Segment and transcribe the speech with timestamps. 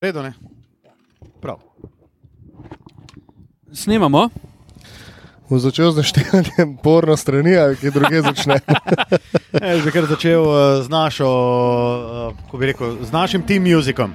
[0.00, 0.32] Redo, ne?
[1.40, 1.58] Prav.
[3.72, 4.28] Snemamo.
[5.50, 8.60] Bo začel z naštevanjem porno strani, ali kje druge začne.
[9.70, 10.54] Jaz bi kar začel uh,
[10.86, 14.14] z našo, uh, kako bi rekel, z našim team musicom.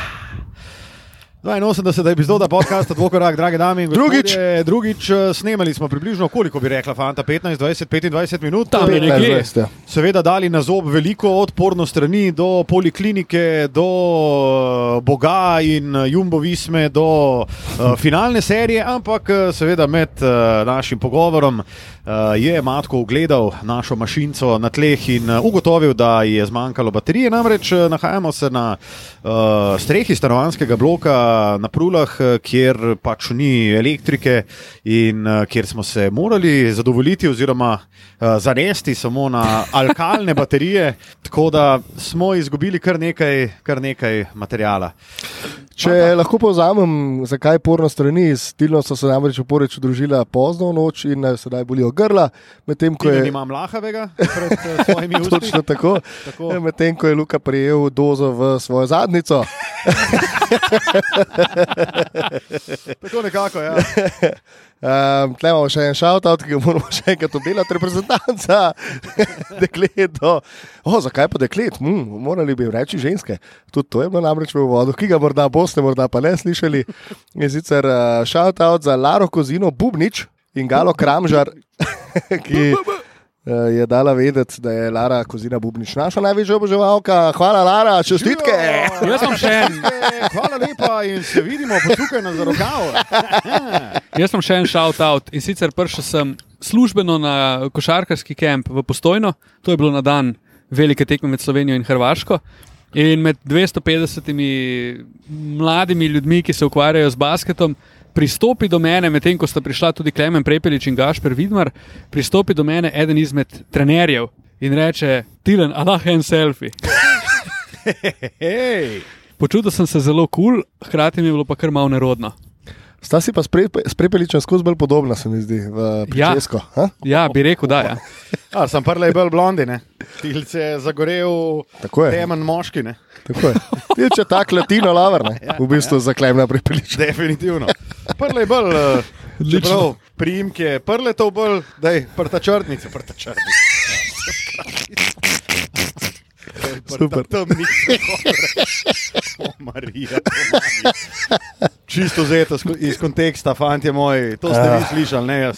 [1.43, 2.11] 82.
[2.11, 4.09] epizoda podcasta Dvokorak, drage dame in gospodje.
[4.09, 4.65] Drugič.
[4.65, 8.69] Drugič eh, snemali smo približno, koliko bi rekla, fanta, 15, 20, 25 minut.
[8.69, 9.41] Tam je nekje.
[9.41, 9.65] 15, ja.
[9.87, 16.07] Seveda dali na zob veliko, od porno strani do poliklinike, do eh, Boga in eh,
[16.09, 17.47] Jumbo Visme, do uh,
[17.97, 20.29] finalne serije, ampak seveda med uh,
[20.67, 21.65] našim pogovorom uh,
[22.37, 27.29] je Matko ogledal našo mašinco na tleh in ugotovil, da je zmanjkalo baterije.
[27.29, 28.77] Namreč nahajamo se na
[29.23, 29.29] uh,
[29.79, 34.43] strehi stanovanskega bloka na Prulah, eh, kjer pač ni elektrike
[34.83, 41.49] in uh, kjer smo se morali zadovoljiti oziroma uh, zanesti samo na alkalne baterije, tako
[41.49, 44.91] da smo izgubili kar nekaj, kar nekaj materijala.
[45.81, 50.67] Če lahko povzamem, zakaj porno strani, s Tilno so se namreč v Poreču družila pozno
[50.69, 52.27] v noč in eh, sedaj bolijo grla,
[52.69, 53.23] medtem ko je.
[53.25, 54.53] nimam lahavega pred
[54.85, 55.31] svojimi usti.
[55.31, 55.95] Točno tako.
[56.27, 56.51] Tako.
[56.53, 59.41] Eh, Medtem ko je Luka prijel dozo v svojo zadnico.
[63.01, 63.75] Tako nekako, ja.
[64.81, 68.71] Um, Tle imamo še en šoutout, ki ga moramo še enkrat obdelati, reprezentanca
[69.61, 70.17] deklet.
[70.17, 70.39] Do...
[70.81, 71.77] O, zakaj pa deklet?
[71.77, 73.37] Hm, morali bi reči ženske.
[73.69, 76.81] Tudi to je bilo namreč v uvodu, ki ga morda boste, morda pa ne slišali.
[77.43, 80.25] Je sicer uh, šoutout za Laro Kozino Bubnič
[80.57, 81.53] in Galo Kramžar,
[82.47, 82.73] ki
[83.45, 87.31] je dala vedeti, da je Lara Kozina Bubnič naša največja oboževalka.
[87.35, 88.53] Hvala, Lara, čestitke!
[89.01, 89.79] Jaz imam še en.
[90.29, 92.85] Hvala lepa in se vidimo, potukaj na zarokav.
[94.21, 97.35] Jaz sem še en shout-out in sicer prišel sem službeno na
[97.73, 99.33] košarkarski kamp v Postojno,
[99.65, 100.35] to je bilo na dan
[100.69, 102.37] velike tekme med Slovenijo in Hrvaško.
[102.93, 104.29] In med 250
[105.57, 107.75] mladimi ljudmi, ki se ukvarjajo z basketom,
[108.13, 111.71] pristopi do mene, medtem ko sta prišla tudi Klemen Prepelič in Gašper Vidmar,
[112.11, 114.27] pristopi do mene eden izmed trenerjev
[114.61, 116.71] in reče: Tilen, alah, en selfie.
[119.41, 122.31] Počutil sem se zelo kul, cool, hkrati mi je bilo pa kar malo nerodno.
[123.01, 126.29] Sta si pa s pre- s prepeličem skozi bolj podobna, se mi zdi, v Ja.
[126.29, 126.61] pričesko.
[127.03, 127.95] Ja, bi rekel, da je.
[128.53, 129.79] A, sem prle bolj blondine.
[130.21, 132.11] Tilce je zagorel Tako je.
[132.11, 132.93] temen moški, ne?
[133.23, 133.53] Tako je.
[133.95, 135.39] Ti če tak latino lavar, ne?
[135.59, 136.05] v bistvu ja.
[136.05, 136.97] zaklemna prepeliča.
[136.99, 137.67] Definitivno.
[138.19, 138.75] Prle je bolj,
[139.39, 139.59] Odlično.
[139.59, 139.85] čeprav
[140.15, 143.59] priimke, prle to bolj, da je prta črtnica, prta črtnica.
[146.87, 147.23] Super.
[147.23, 147.65] Temnica.
[149.39, 150.97] O, Marija, pomagi.
[151.85, 154.85] Čisto zeto sko- iz konteksta, fanti moji, to ste vi Ja.
[154.85, 155.57] slišali, ne jaz.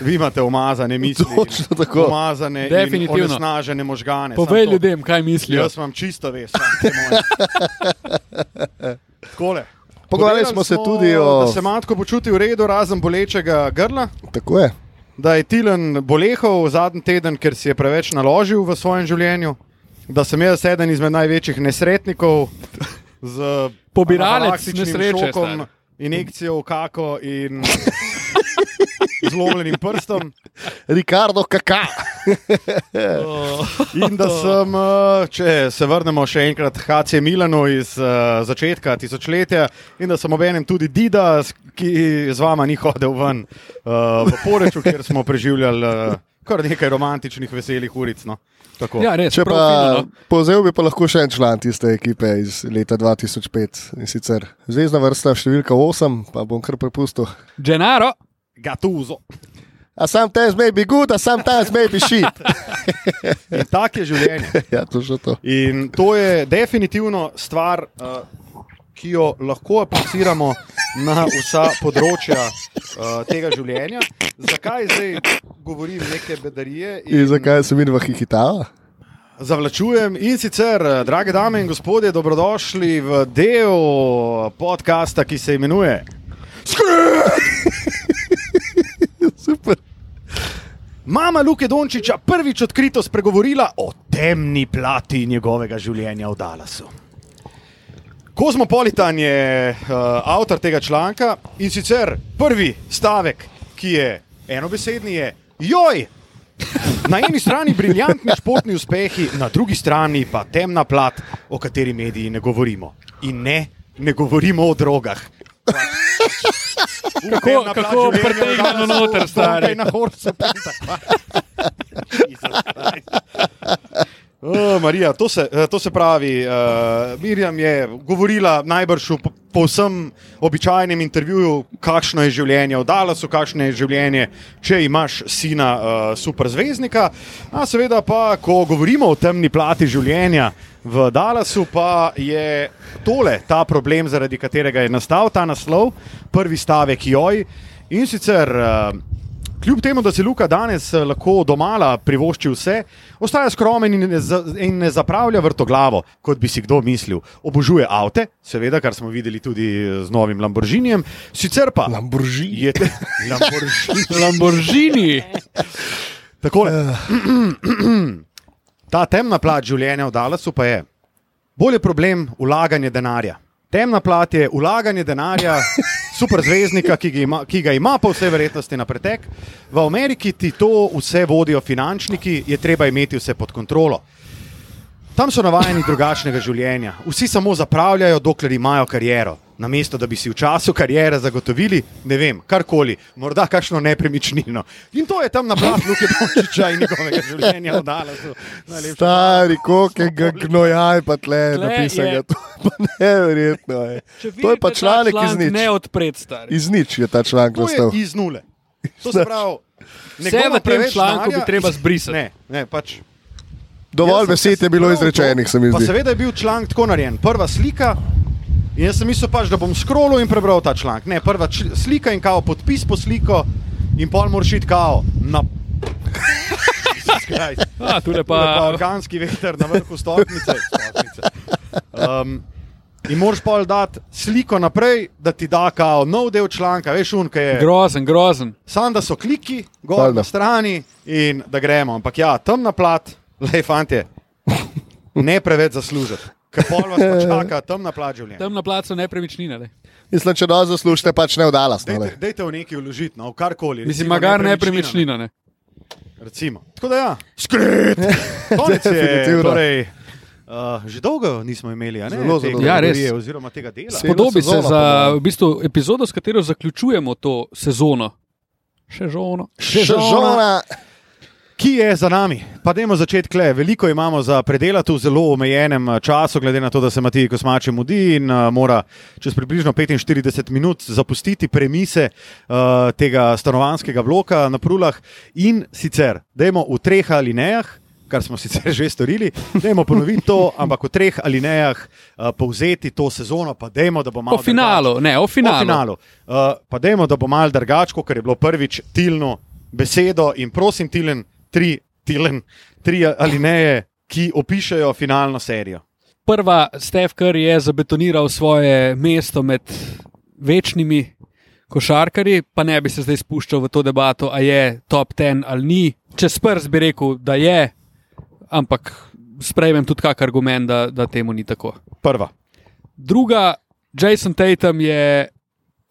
[0.00, 1.24] Vi imate umazane misli.
[1.36, 2.06] Točno tako.
[2.06, 3.16] Umazane Definitivno.
[3.16, 4.34] in onesnažene možgane.
[4.36, 5.62] Povej ljudem, kaj mislijo.
[5.62, 7.22] Jaz vam čisto veš, fanti moji.
[10.10, 14.08] Pogovarjali smo se tudi o- Da se matko počuti v redu, razen bolečega grla.
[14.32, 14.72] Tako je.
[15.16, 19.54] Da je Tilen bolehal zadnji teden, ker si je preveč naložil v svojem življenju.
[20.08, 22.48] Da sem jaz eden izmed največjih nesretnikov
[23.22, 25.68] z Pobiralec anafilaktičnim nesreče, šokom, star.
[25.98, 27.62] injekcijo v kako in
[29.32, 30.32] zlomljenim prstom.
[30.86, 31.86] Ricardo Kaka.
[34.04, 39.66] In da sem, eh, če se vrnemo še enkrat HC Milanu iz uh, začetka tisočletja,
[40.00, 41.42] in da sem obenem tudi Dida,
[41.76, 41.92] ki
[42.32, 47.96] z vama ni hodil ven uh, v Poreču, kjer smo preživljali kar nekaj romantičnih, veselih
[47.96, 48.24] uric.
[48.28, 48.38] No.
[48.78, 49.02] Tako.
[49.04, 50.26] Ja, res, Če pa fino, no.
[50.30, 55.02] povzel bi pa lahko še en član tiste ekipe iz leta 2005 in sicer zvezdna
[55.04, 57.28] vrsta številka 8, pa bom kar prepustil.
[57.58, 58.12] Gennaro,
[58.64, 59.20] Gatuzo.
[59.94, 62.40] A sometimes may be good, a sometimes may be shit.
[63.54, 64.64] In tak je življenje.
[64.74, 65.36] ja, to že to.
[65.46, 68.24] In to je definitivno stvar, uh,
[68.94, 70.54] ki jo lahko apliciramo
[71.04, 74.00] na vsa področja uh, tega življenja.
[74.38, 75.18] Zakaj zdaj
[75.66, 77.02] govorim neke bedarije?
[77.10, 78.64] In zakaj se mi dva hihitava?
[79.34, 86.04] Zavlačujem in sicer, eh, drage dame in gospodje, dobrodošli v del podcasta, ki se imenuje
[89.44, 89.76] Super.
[91.06, 97.03] Mama Luke Dončiča prvič odkrito spregovorila o temni plati njegovega življenja v Dallasu.
[98.34, 99.76] Kozmopolitan je uh,
[100.24, 103.44] avtor tega članka in sicer prvi stavek,
[103.76, 106.06] ki je enobesedni, je joj!
[107.08, 112.30] Na eni strani briljantni športni uspehi, na drugi strani pa temna plat, o kateri mediji
[112.30, 112.94] ne govorimo.
[113.22, 113.66] In ne
[113.98, 115.20] ne govorimo o drogah.
[117.30, 119.74] Kako, kako pretegnemo noter, stari.
[119.74, 120.30] Na horse
[124.46, 129.30] Oh, Marija, to se, eh, to se pravi, uh, Mirjam je govorila najbrž v po-
[129.52, 134.26] povsem običajnem intervjuju, kakšno je življenje v Dallasu, kakšno je življenje,
[134.60, 137.08] če imaš sina uh, superzvezdnika.
[137.52, 140.50] A seveda pa, ko govorimo o temni plati življenja
[140.84, 142.68] v Dallasu, pa je
[143.04, 145.94] tole ta problem, zaradi katerega je nastal ta naslov,
[146.30, 147.46] prvi stavek joj.
[147.96, 148.92] In sicer uh,
[149.64, 152.82] Kljub temu, da si Luka danes eh, lahko domala privošči vse,
[153.20, 157.22] ostaja skromen in ne, za, in ne zapravlja vrtoglavo, kot bi si kdo mislil.
[157.42, 161.04] Obožuje avte, seveda, kar smo videli tudi eh, z novim Lamborghinijem.
[161.32, 162.60] Sicer pa Lamborghini.
[162.60, 162.90] je te,
[163.30, 164.20] Lamborghini.
[164.20, 165.22] Lamborghini.
[166.40, 166.72] Takole.
[168.92, 170.82] Ta temna plat življenja v Dallasu pa je
[171.56, 173.38] bolje problem ulaganje denarja.
[173.74, 175.56] Temna plat je ulaganje denarja
[176.20, 179.24] superzvezdnika, ki ima, ki ga ima po vsej verjetnosti na pretek.
[179.72, 183.98] V Ameriki ti to vse vodijo finančniki, je treba imeti vse pod kontrolo.
[185.16, 186.92] Tam so navajeni drugačnega življenja.
[187.06, 189.34] Vsi samo zapravljajo, dokler imajo kariero.
[189.56, 194.64] Namesto da bi si v času kariere zagotovili, ne vem, karkoli, morda kakšno nepremičnino.
[194.92, 197.72] In to je tam na plažu Luke Dončiča in njegovega življenja.
[197.80, 200.02] Najlepša Stari, koliko
[200.40, 202.10] gnojaj pa tle Tle napisanega.
[202.12, 202.70] je- To je pa
[203.00, 203.74] neverjetno.
[203.74, 204.00] Je.
[204.34, 205.52] To je pa ta članek iz članek, nič.
[205.52, 206.48] Ne odpred, stari.
[206.50, 207.90] Iz nič je ta članek To je nastal.
[207.94, 208.40] iz nule.
[209.02, 209.56] To se pravi,
[210.18, 212.12] Vse nekdo v tem članku bi treba zbrisati.
[212.12, 212.98] Ne, ne, pač.
[213.92, 215.86] Dovolj besed se je bilo to- izrečenih, se mi Pa zdi.
[215.86, 217.16] seveda je bil članek tako narejen.
[217.18, 217.94] Prva slika.
[218.76, 221.06] In jaz sem mislil, pač, da bom scrollil in prebral ta članek.
[221.06, 223.44] Ne, prva slika in kao podpis po sliko,
[223.98, 225.42] in pol moraš iti kao na.
[227.78, 228.68] A, tule Pa, pa pa.
[228.68, 230.54] organski veter na vrhu stopnice.
[230.58, 231.22] stopnice.
[231.92, 232.42] Um,
[233.08, 237.40] in moraš pol dati sliko naprej, da ti da kao nov del članka, veš, unka
[237.40, 237.60] je.
[237.60, 238.54] Grozen, grozen.
[238.66, 240.14] Sam da so kliki, gor Valjda.
[240.14, 240.74] na strani
[241.06, 241.94] in da gremo.
[241.94, 243.10] Ampak ja, temna plat,
[243.42, 244.06] le fantje,
[245.14, 246.22] ne preveč zaslužiti.
[246.54, 248.38] Ker pol vas pa čaka temna plat življenja.
[248.38, 249.58] Tam na placu nepremičnine.
[249.58, 249.70] lej.
[250.14, 251.78] Mislim, če dobro zaslužite, pač ne vdala.
[251.82, 253.86] Dejte, dejte v neki vložiti, no, v karkoli.
[253.88, 255.18] Mislim, magar nepremičnina.
[255.18, 255.30] Ne.
[255.30, 255.44] ne.
[256.24, 256.62] Recimo.
[256.78, 257.98] Tako da ja, skrit.
[258.60, 259.42] Konec je.
[259.42, 259.80] Torej,
[260.46, 262.16] uh, že dolgo nismo imeli, a ne?
[262.16, 262.66] Zelo, zelo dolgo.
[262.66, 263.02] Ja, res.
[263.12, 263.98] Oziroma tega dela.
[264.06, 268.14] Podobi se za v bistvu, epizodo, s katero zaključujemo to sezono.
[268.88, 269.50] Še žono.
[269.58, 270.62] Še žona.
[271.56, 272.42] Ki je za nami?
[272.64, 273.52] Pa dajmo začeti kle.
[273.52, 277.28] Veliko imamo za predelati v zelo omejenem eh, času, glede na to, da se Matij
[277.28, 278.82] Kosmače mudi in uh, mora
[279.20, 282.56] čez približno 45 minut zapustiti premise uh,
[282.96, 284.98] tega stanovanskega bloka na Prulah.
[285.34, 287.66] In sicer, dajmo v treh alinejah.
[288.08, 293.10] Kar smo sicer že storili, dajmo ponoviti to, ampak v treh alinejah uh, povzeti to
[293.10, 294.38] sezono, pa dajmo, da bo malo.
[294.38, 295.96] O finalu, ne, o O finalu.
[296.26, 299.38] Uh, pa dajmo, da bo mal drugačko, ker je bilo prvič tilno
[299.72, 301.24] besedo in prosim, tilen,
[301.54, 302.42] tri, tilen,
[302.82, 305.80] tri alineje, ki opišajo finalno serijo.
[306.26, 309.60] Prva, Stef Curry je zabetoniral svoje mesto med
[310.38, 311.04] večnimi
[311.68, 315.66] košarkarji, pa ne bi se zdaj spuščal v to debato, ali je top 10 ali
[315.66, 315.82] ni.
[316.16, 317.70] Čez prst bi rekel, da je,
[318.50, 318.92] ampak
[319.40, 321.74] sprejmem tudi kak argument, da, da temu ni tako.
[322.02, 322.28] Prva.
[322.96, 323.54] Druga,
[323.92, 325.28] Jason Tatum je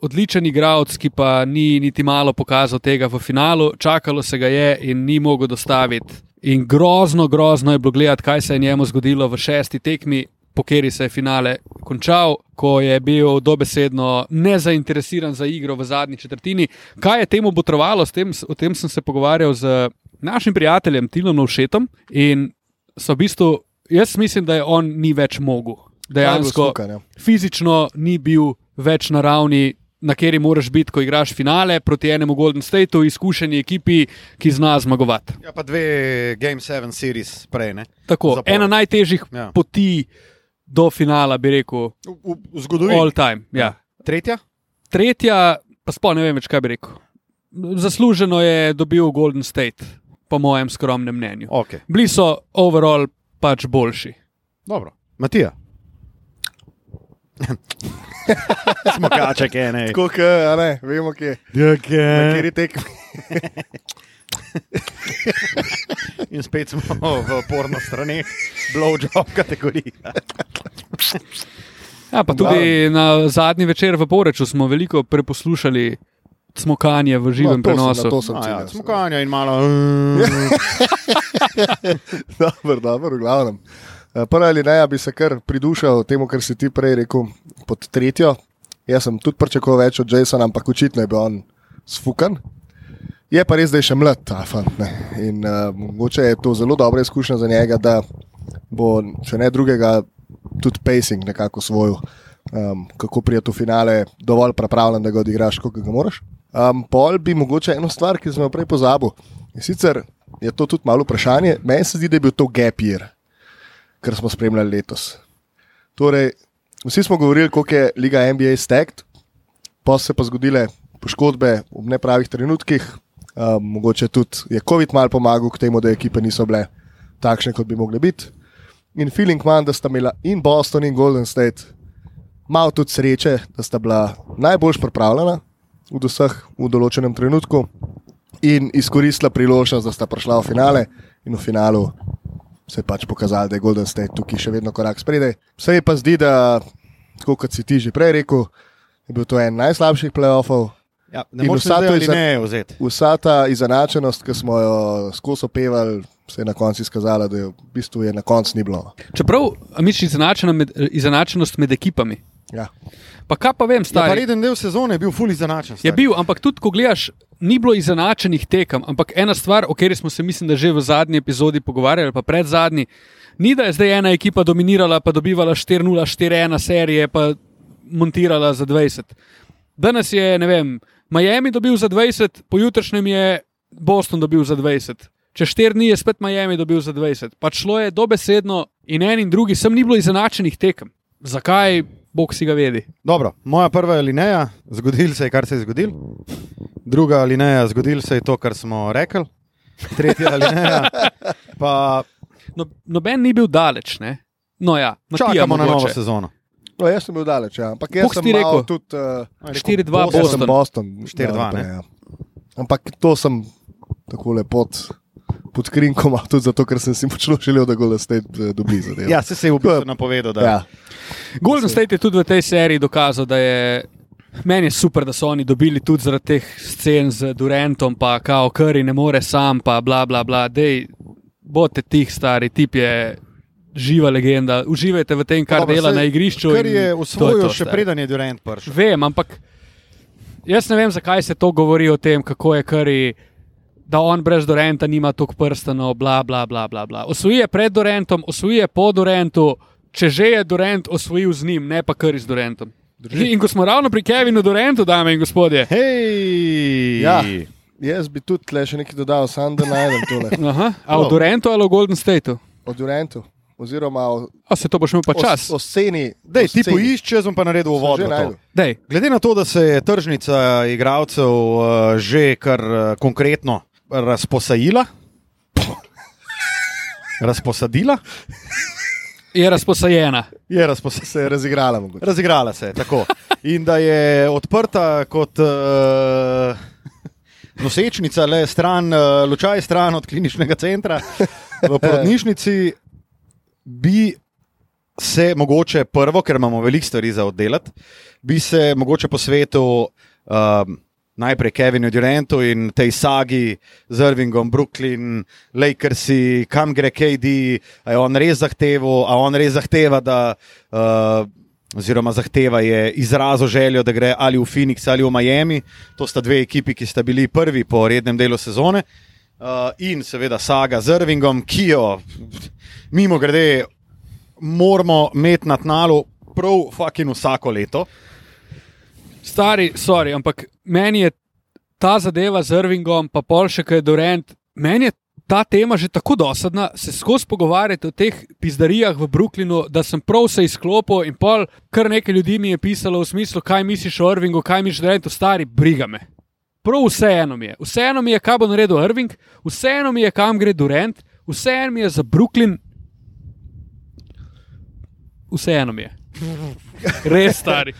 [0.03, 4.77] odličen igralec, ki pa ni niti malo pokazal tega v finalu, čakalo se ga je
[4.91, 6.13] in ni mogel dostaviti.
[6.41, 10.63] In grozno, grozno je bilo gledati, kaj se je njemu zgodilo v šesti tekmi, po
[10.63, 16.67] kateri se je finale končal, ko je bil dobesedno nezainteresiran za igro v zadnji četrtini.
[16.99, 19.89] Kaj je temu botrovalo, s tem, o tem sem se pogovarjal z
[20.21, 22.51] našim prijateljem Tilom Novšetom in
[22.97, 23.57] so v bistvu,
[23.89, 25.75] jaz mislim, da je on ni več mogel.
[26.09, 26.99] Dejansko Smukan, ja.
[27.19, 32.35] fizično ni bil več na ravni, na kateri moraš biti, ko igraš finale proti enemu
[32.35, 34.03] Golden Stateu, izkušeni ekipi,
[34.35, 35.33] ki zna zmagovati.
[35.41, 35.83] Ja, pa dve
[36.35, 37.73] Game 7 series prej.
[37.73, 37.85] Ne?
[38.05, 38.51] Tako, Zapored.
[38.51, 39.51] ena najtežjih Ja.
[39.51, 40.03] poti
[40.65, 42.99] do finala, bi rekel, V, v, v zgodovini.
[42.99, 43.45] all time.
[43.51, 43.73] Ja.
[44.01, 44.37] Tretja?
[44.89, 46.99] Tretja, pa sploh ne vem več, kaj bi rekel.
[47.53, 49.85] Zasluženo je dobil Golden State,
[50.27, 51.47] po mojem skromnem mnenju.
[51.47, 51.79] Okay.
[51.87, 53.07] Bili so overall
[53.39, 54.13] pač boljši.
[54.65, 54.91] Dobro.
[55.17, 55.51] Matija.
[58.95, 59.87] Smo kaček, ne.
[59.87, 60.07] Tako,
[60.45, 62.83] a ne, vemo, kje, Ja, na kateri tekmi.
[66.29, 66.81] In spet smo
[67.21, 68.25] v porno straneh,
[68.71, 70.13] blowjob kategorija.
[72.11, 75.97] Ja, pa tudi na zadnji večer v Poreču smo veliko preposlušali
[76.55, 78.03] smokanje v živem No, to sem- prenosu.
[78.03, 79.57] na to sem A, ja, smukanja in malo.
[82.39, 83.57] dobro, dobro, v glavnem.
[84.13, 87.25] Eh, Prva ali ne, bi se kar pridušal temu, kar si ti prej rekel,
[87.67, 88.35] pod tretjo.
[88.87, 91.39] Jaz sem tudi pričakoval več od Jasona, ampak očitno je bil on
[91.85, 92.37] sfukan.
[93.33, 94.69] Je pa res, da je še mlad ta fant.
[94.77, 94.89] Ne?
[95.23, 97.95] In uh, mogoče je to zelo dobra izkušnja za njega, da
[98.69, 99.95] bo, če ne drugega,
[100.61, 101.95] tudi pacing nekako svoj,
[102.51, 106.21] um, kako prijeti v finale, dovolj pripravljen, da ga odigraš, kot ga moraš.
[106.53, 109.15] Um, pol bi mogoče eno stvar, ki sem jo prej pozabil.
[109.55, 110.03] In sicer
[110.43, 111.57] je to tudi malo vprašanje.
[111.63, 113.07] Meni se zdi, da je bil to gap year,
[114.03, 115.15] kar smo spremljali letos.
[115.95, 116.31] Torej,
[116.85, 119.05] vsi smo govorili, koliko je Liga NBA stekt,
[119.83, 120.67] pa so se pa zgodile
[120.99, 122.83] poškodbe v nepravih trenutkih.
[123.33, 126.67] Um, mogoče tudi je COVID mal pomagal k temu, da ekipe niso bile
[127.19, 128.29] takšne, kot bi mogle biti.
[128.95, 131.63] In feeling imam, da sta imela in Boston in Golden State
[132.47, 135.39] malo tudi sreče, da sta bila najbolj pripravljena
[135.91, 137.65] od vseh v določenem trenutku
[138.41, 140.85] in izkoristila priložnost, da sta prišla v finale
[141.25, 141.87] in v finalu
[142.73, 145.35] se je pač pokazalo, da je Golden State tukaj še vedno korak spredaj.
[145.57, 146.57] Se je pa zdi, da,
[147.19, 148.47] tako kot si ti že prej rekel,
[149.05, 150.71] je bil to en najslabših playoffov.
[151.13, 152.75] Ja, ne moreš vsa vsa to to iza- ne vzeti.
[152.81, 154.75] Vsa ta izenačenost, ki smo jo
[155.13, 158.63] skozi opevali, se je na koncu izkazala, da je v bistvu je na koncu ni
[158.63, 158.95] bilo.
[159.13, 162.17] Čeprav a misliš izenačena med, izenačenost med ekipami.
[162.53, 162.65] Ja.
[163.23, 164.19] Pa kaj pa vem, Ja, stari.
[164.19, 165.73] reden del sezone je bil ful izenačen.
[165.73, 165.95] Je stari.
[165.95, 168.83] bil, ampak tudi ko gledaš, ni bilo izenačenih tekem.
[168.85, 172.21] Ampak ena stvar, o kateri smo se, mislim, da že v zadnji epizodi pogovarjali, pa
[172.21, 172.85] pred zadnji,
[173.37, 177.33] ni da je zdaj ena ekipa dominirala, pa dobivala 4-0, 4-1 serije, pa
[177.83, 179.01] montirala za 20.
[179.77, 183.39] Danes je, ne vem, Miami dobil za 20, pojutrišnjem je
[183.71, 185.07] Boston dobil za 20.
[185.33, 187.35] Čez 4 dni je spet Miami dobil za 20.
[187.39, 190.91] Pač šlo je dobesedno in en in drugi, sem ni bilo izenačenih tekem.
[191.19, 192.85] Zakaj, bog si ga vedi.
[193.03, 195.91] Dobro, moja prva alineja, zgodil se je, kar se je zgodil.
[196.85, 199.25] Druga alineja, zgodil se je to, kar smo rekli.
[199.97, 200.83] Tretja alineja,
[201.61, 202.03] pa
[202.55, 204.17] No, noben ni bil daleč, ne?
[204.59, 205.93] No, ja, Matija čakamo na novo mogoče.
[205.93, 206.29] sezono.
[206.79, 207.71] No, jaz sem bil daleč, ja.
[207.71, 208.63] ampak jaz Koliko sem rekel?
[208.67, 208.97] tudi.
[208.97, 210.47] Uh, 4-2 Jaz sem Boston.
[210.47, 210.85] Boston.
[211.07, 211.63] 4-2, dal ne?
[211.67, 211.81] ja.
[212.57, 213.39] Ampak to sem
[214.11, 214.81] tako lepo pod,
[215.53, 219.09] pod krinkom, tudi zato, ker sem si močno želel, da Golden State eh, dobi zadevo.
[219.11, 220.61] Ja, se je v bistvu napovedal, da ja.
[221.41, 223.83] Golden State je tudi v tej seriji dokazal, da je.
[224.49, 228.49] Meni je super, da so oni dobili tudi zaradi teh scen z Durantom, pa kao
[228.49, 230.47] Curry ne more sam, pa bla bla bla.
[230.49, 230.87] Dej,
[231.41, 233.17] bote tih stari, tip je
[233.75, 234.63] živa legenda.
[234.67, 236.53] Uživajte v tem, kar Dobro, dela saj na igrišču.
[236.53, 238.73] Ker in je usvojil to, še preden je Durant prišel.
[238.73, 239.37] Vem, ampak
[240.49, 243.13] jaz ne vem, zakaj se to govori o tem, kako je Curry,
[243.85, 247.05] da on brez Duranta nima toliko prstanov, bla, bla, bla, bla, bla.
[247.05, 249.55] Osvojil je pred Durantom, osvojil je po Durantu,
[249.91, 252.71] če že je Durant osvojil z njim, ne pa Curry z Durantom.
[253.11, 255.65] In ko smo ravno pri Kevinu Durantu, dame in gospodje.
[255.69, 257.01] Hej!
[257.01, 257.21] Ja.
[257.83, 261.51] Jaz bi tudi tle še nekaj dodal, samo da najdem tole Aha, a v Durantu
[261.51, 262.39] ali v Golden Stateu?
[262.65, 263.23] o Durantu.
[263.57, 265.49] Oziroma o, A se to boš imel pa čas.
[265.51, 266.13] o, o sceni.
[266.23, 268.01] Dej, o ti poišči, jaz bom pa naredil uvod.
[268.89, 271.63] Glede na to, da se je tržnica igralcev uh,
[271.99, 273.61] že kar uh, konkretno
[273.93, 274.85] razposajila,
[277.21, 277.97] razposadila,
[279.33, 280.23] je razposajena.
[280.49, 281.05] je razposajila.
[281.05, 281.79] Se je razigrala.
[281.79, 282.05] mogoče.
[282.05, 283.05] Razigrala se je tako.
[283.43, 286.57] In da je odprta kot uh,
[287.55, 291.01] nosečnica, le stran, uh, lučaj stran od kliničnega centra
[291.69, 292.71] v porodnišnici,
[293.63, 294.13] bi
[295.01, 297.71] se mogoče prvo, ker imamo veliko stvari za oddelati,
[298.21, 299.85] bi se mogoče posvetil.
[300.25, 300.79] Um,
[301.13, 303.53] Najprej Kevinu Durantu in tej sagi
[303.89, 305.21] z Irvingom, Brooklyn,
[305.53, 310.33] Lakersi, kam gre KD, a je on res zahteval, a on res zahteva, da,
[310.73, 311.29] uh,
[311.77, 315.61] oziroma zahteva je izrazil željo, da gre ali v Phoenix ali v Miami.
[315.97, 318.81] To sta dve ekipi, ki sta bili prvi po rednem delu sezone.
[319.37, 322.01] Uh, in seveda saga z Irvingom, ki jo,
[322.89, 323.65] mimo grede,
[324.41, 326.01] moramo imeti na tnalu
[326.33, 327.85] prav fucking vsako leto.
[329.21, 331.11] Stari, sorry, ampak meni je
[331.77, 334.91] ta zadeva z Irvingom, pa pol še kaj Durant, meni je
[335.27, 340.01] ta tema že tako dosadna, se skozi pogovarjati o teh pizdarijah v Brooklynu, da sem
[340.01, 343.99] prav se izklopil in pol kar nekaj ljudi mi je pisalo v smislu, kaj misliš
[343.99, 345.99] o Irvingu, kaj misliš o Durantu, stari, briga me.
[346.63, 347.55] Prav vseeno mi je.
[347.59, 349.11] Vseeno mi je, kaj bo naredil Irving,
[349.43, 352.57] vseeno mi je, kam gre Durant, vseeno mi je za Brooklyn.
[355.31, 355.91] Vseeno mi je.
[357.03, 357.73] Res stari.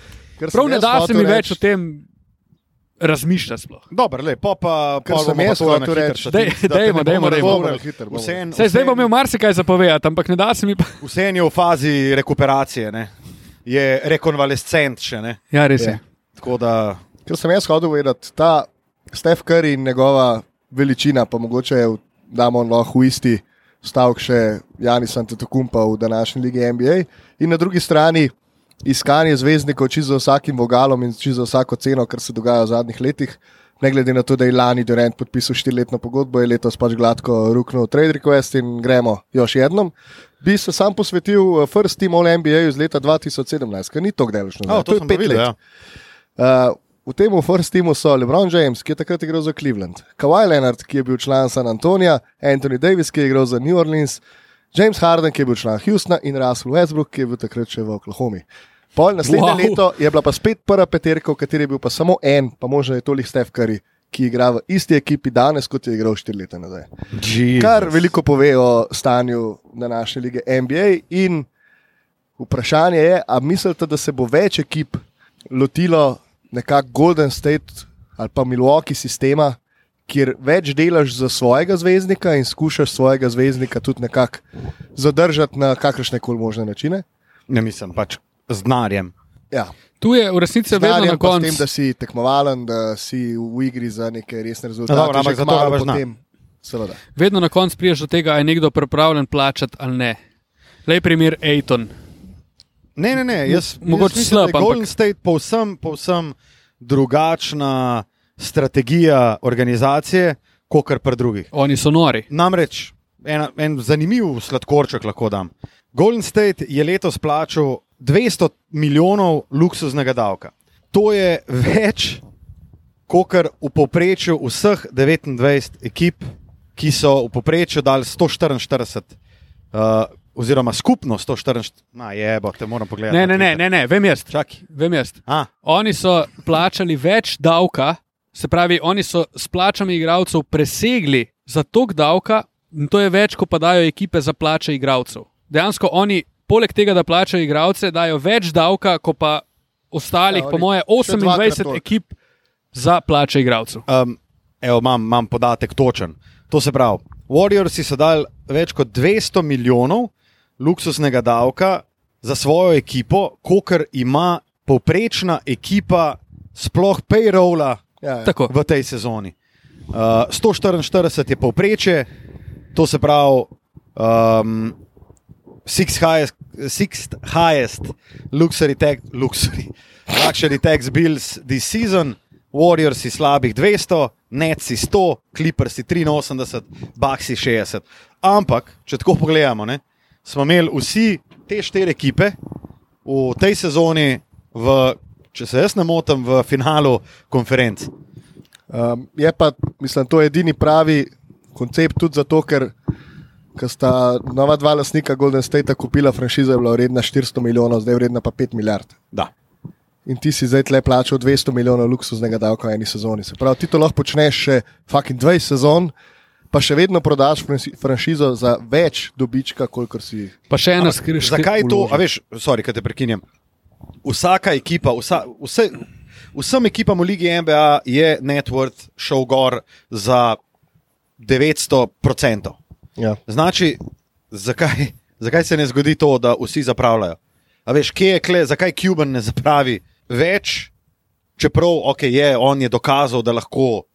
[0.51, 2.07] Prav ne da se mi reči- več o tem
[3.03, 3.61] razmišljati.
[3.61, 3.81] Sploh.
[3.91, 6.31] Dobro, lepo pa, sem jaz to hotel reči.
[6.31, 7.77] da te ne dajmo, bolj.
[8.11, 10.83] Vseeno- Sej, zdaj bom imel marsikaj zapovedati, ampak ne da se mi pa.
[11.01, 13.07] Vseeno je v fazi rekuperacije, ne?
[13.65, 15.21] je rekonvalescent še.
[15.21, 15.37] Ne?
[15.51, 15.91] Ja, res je.
[15.91, 15.99] Je.
[16.35, 18.65] Tako da Ker sem jaz hodil vedeti, ta
[19.09, 20.41] Stef Curry in njegova
[20.71, 23.37] veličina, pa mogoče je v- damo lahko v isti
[23.81, 24.39] stavek še
[24.79, 27.03] Janis Antetokounmpa v današnji lige NBA.
[27.39, 28.29] In na drugi strani
[28.85, 32.67] iskanje zvezdnikov čisto za vsakim vogalom in čisto za vsako ceno, kar se dogaja v
[32.67, 33.37] zadnjih letih.
[33.81, 37.53] Ne glede na to, da je lani Durant podpisal štiriletno pogodbo, je letos pač gladko
[37.53, 39.91] ruknil trade request in gremo još jednom.
[40.45, 44.25] Bi se sam posvetil eh, First Team All NBA iz leta 2017, ker ni to
[44.25, 44.69] gdeležno.
[44.69, 45.47] Oh, to je sem pet videl, let.
[45.47, 45.53] ja.
[46.71, 50.47] Uh, v tem First Teamu so LeBron James, ki je takrat igral za Cleveland, Kawhi
[50.47, 54.21] Leonard, ki je bil član San Antonija, Anthony Davis, ki je igral za New Orleans,
[54.73, 57.83] James Harden, ki je bil član Houstona in Russell Westbrook, ki je bil takrat še
[57.83, 58.45] v Oklahomi.
[58.95, 59.57] Pol naslednje Wow.
[59.57, 62.67] leto je bila pa spet prva peterka, v kateri je bil pa samo en, pa
[62.67, 63.79] možno je toliko Curry,
[64.11, 66.83] ki igra v isti ekipi danes, kot je igral štiri leta nazaj.
[67.21, 67.61] Jesus.
[67.61, 70.97] Kar veliko pove o stanju današnje lige NBA.
[71.09, 71.43] In
[72.39, 74.97] vprašanje je, ali mislite, da se bo več ekip
[75.51, 76.17] lotilo
[76.51, 77.73] nekako Golden State
[78.17, 79.55] ali pa Milwaukee sistema,
[80.05, 84.37] kjer več delaš za svojega zvezdnika in skušaš svojega zvezdnika tudi nekako
[84.95, 87.03] zadržati na kakršne koli možne načine.
[87.47, 88.17] Ne mislim, pač
[88.49, 89.13] z denarjem.
[89.51, 89.67] Ja.
[89.99, 91.57] Tu je v resnici vedno na s tem, koncu.
[91.57, 94.99] da si tekmovalen, da si v igri za neke resne rezultate.
[94.99, 96.17] dobro, ampak zato rabiš potem,
[96.61, 96.93] Seveda.
[97.15, 100.15] Vedno na koncu priješ do tega, ali je nekdo pripravljen plačati ali ne.
[100.87, 101.87] Lej primer Aiton.
[102.95, 103.49] Ne, ne, ne.
[103.49, 106.33] Jaz, Mogoče jaz mislim, slab, da je Golden ampak- State povsem, povsem
[106.79, 108.03] drugačna
[108.37, 110.35] strategija organizacije,
[110.67, 111.49] kot kar pri drugih.
[111.51, 112.23] Oni so nori.
[112.29, 112.93] Namreč
[113.25, 115.49] ena, en zanimiv sladkorček lahko dam.
[115.93, 120.51] Golden State je letos plačal 200 milijonov luksuznega davka.
[120.91, 122.21] To je več,
[123.09, 126.25] kot kar v povprečju vseh 29 ekip,
[126.73, 129.17] ki so v povprečju dali 144,
[129.73, 133.17] uh, oziroma skupno 144, ma je, bo te moram pogledati.
[133.17, 134.23] Ne, na ne, ne, ne, ne, vem jaz.
[134.29, 134.65] Čakaj.
[134.69, 135.13] Vem jaz.
[135.25, 137.95] A, Oni so plačali več davka,
[138.33, 143.37] se pravi, oni so s plačami igralcev presegli za tok davka, in to je več,
[143.37, 145.27] kot pa dajo ekipe za plače igralcev.
[145.53, 149.39] Dejansko oni, poleg tega, da plačajo igralce, dajo več davka, kot pa
[149.89, 151.77] ostalih, Ja, po moje, še dvakrat 28 toliko.
[151.77, 152.13] ekip
[152.73, 153.81] za plače igralcev.
[153.87, 154.17] Um,
[154.61, 156.13] evo, imam, imam podatek točen.
[156.49, 160.11] To se pravi, Warriorsi so dali več kot 200 milijonov
[160.59, 161.81] luksuznega davka
[162.21, 166.19] za svojo ekipo, kolikor ima povprečna ekipa,
[166.53, 168.25] sploh payrolla Ja, ja.
[168.25, 168.51] Tako.
[168.51, 169.33] v tej sezoni.
[169.89, 172.05] Uh, 144 je povprečje,
[172.75, 173.43] to se pravi.
[173.95, 174.82] Um,
[175.65, 176.35] Sixth highest,
[176.67, 177.93] sixth highest
[178.31, 179.69] luxury, tax, luxury,
[180.07, 182.15] luxury tax bills this season,
[182.53, 186.61] Warriors je slabih 200, Nets je 100, Clippers je 83,
[186.95, 187.79] Bucks je 60.
[188.21, 189.79] Ampak, če tako pogledamo, ne,
[190.23, 191.17] smo imeli vsi
[191.49, 192.31] te štiri ekipe
[193.05, 194.19] v tej sezoni,
[194.53, 194.77] v,
[195.33, 196.99] če se jaz ne motim, v finalu
[197.29, 197.87] konferenc.
[198.69, 201.03] Um, je pa, mislim, to edini pravi
[201.53, 202.69] koncept tudi zato, ker,
[203.59, 207.91] ker sta nova dva lastnika Golden State kupila franšizo, je bila vredna 400 milijonov, zdaj
[207.91, 208.87] je vredna pa 5 milijard.
[209.11, 209.27] Da.
[210.05, 213.23] In ti si zdaj tle plačal 200 milijonov luksuznega davka v eni sezoni.
[213.23, 214.61] Se pravi, ti to lahko počneš še
[214.91, 215.91] fucking 20 sezon,
[216.51, 220.29] pa še vedno prodaš franši- franšizo za več dobička, kolikor si.
[220.49, 221.31] Pa še ena skrivnost.
[221.31, 221.93] Zakaj to, vloži.
[221.93, 223.21] a veš, sorry, kaj te prekinjam.
[224.03, 225.69] Vsaka ekipa, vsa, vse,
[226.35, 230.35] vsem ekipam v Ligi NBA je net worth šel gor za
[231.19, 232.51] 900%.
[232.97, 233.15] Ja.
[233.27, 233.77] Znači,
[234.31, 237.15] zakaj, zakaj se ne zgodi to, da vsi zapravljajo?
[237.65, 239.79] A veš, kje je kle, zakaj Cuban ne zapravi
[240.09, 240.69] več,
[241.39, 243.85] čeprav okay, je, on je dokazal, da lahko,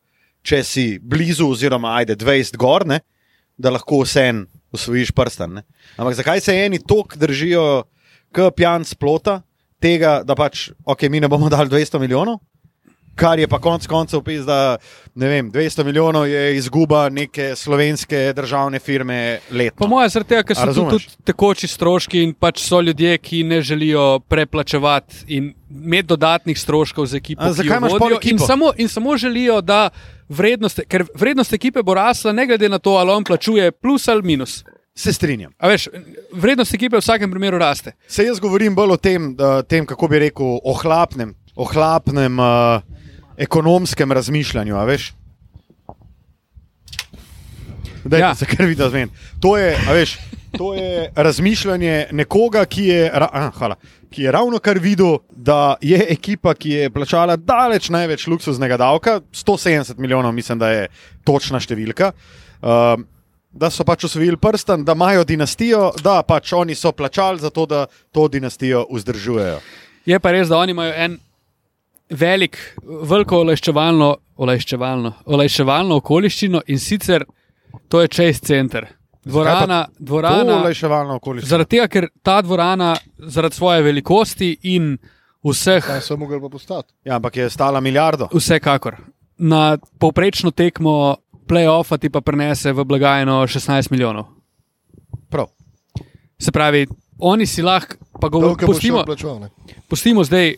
[0.42, 3.00] če si blizu, oziroma ajde 20 gor, ne,
[3.58, 5.60] da lahko vsem usvojiš prsten.
[5.60, 5.62] Ne.
[5.96, 7.84] Ampak zakaj se eni tok držijo,
[8.32, 9.40] k pijan splota,
[9.80, 12.40] tega, da pač, ok, mi ne bomo dali 200 milijonov?
[13.18, 14.76] Kar je pa konec koncev opis, da
[15.18, 19.78] ne vem, 200 milijonov je izguba neke slovenske državne firme letno.
[19.78, 23.42] Po mojem, zaradi tega, ker so tu tudi tekoči stroški in pač so ljudje, ki
[23.48, 27.42] ne želijo preplačevati in imeti dodatnih stroškov za ekipo.
[27.42, 28.46] A zakaj imaš pol vodijo, in ekipo?
[28.46, 29.88] samo, in samo želijo, da
[30.28, 34.22] vrednost, ker vrednost ekipe bo rasla, ne glede na to, ali on plačuje plus ali
[34.22, 34.62] minus.
[34.94, 35.52] Se strinjam.
[35.58, 35.88] A veš,
[36.32, 37.92] vrednost ekipe v vsakem primeru raste.
[38.06, 42.97] Se jaz govorim bolj o tem, da, tem kako bi rekel, ohlapnem, ohlapnem uh,
[43.38, 44.76] ekonomskem razmišljanju.
[44.86, 45.12] Veš?
[48.04, 48.34] Daj, Ja.
[48.34, 49.10] Se kar vidi, da zmen.
[49.40, 50.18] To je, veš,
[50.56, 53.76] to je razmišljanje nekoga, ki je, ra, a, hvala,
[54.10, 59.20] ki je ravno kar videl, da je ekipa, ki je plačala daleč največ luksuznega davka,
[59.32, 60.88] 170 milijonov, mislim, da je
[61.24, 62.12] točna številka.
[62.62, 62.98] Uh,
[63.58, 67.64] Da so pač usvojili prsten, da imajo dinastijo, da pač oni so plačali za to,
[67.66, 69.56] da to dinastijo vzdržujejo.
[70.06, 71.16] Je pa res, da oni imajo en
[72.10, 77.24] velik, veliko olajševalno, olajševalno, olajševalno okoliščino in sicer
[77.88, 78.86] to je Chase Center.
[79.24, 81.48] Dvorana, dvorana olajševalno okoliščino.
[81.48, 84.96] zaradi tega, ker ta dvorana, zaradi svoje velikosti in
[85.44, 86.94] vseh, Kaj so mogli pa postati?
[87.04, 88.28] Ja, ampak je stala milijardo.
[88.32, 88.96] vsekakor,
[89.38, 91.16] na povprečno tekmo
[91.48, 94.24] play-offa ti pa prenese v blagajno 16 milijonov.
[95.28, 95.46] Prav.
[96.38, 96.86] Se pravi,
[97.18, 99.48] oni si lahko, pa govorimo, pustimo, plačal.
[99.88, 100.54] pustimo zdaj,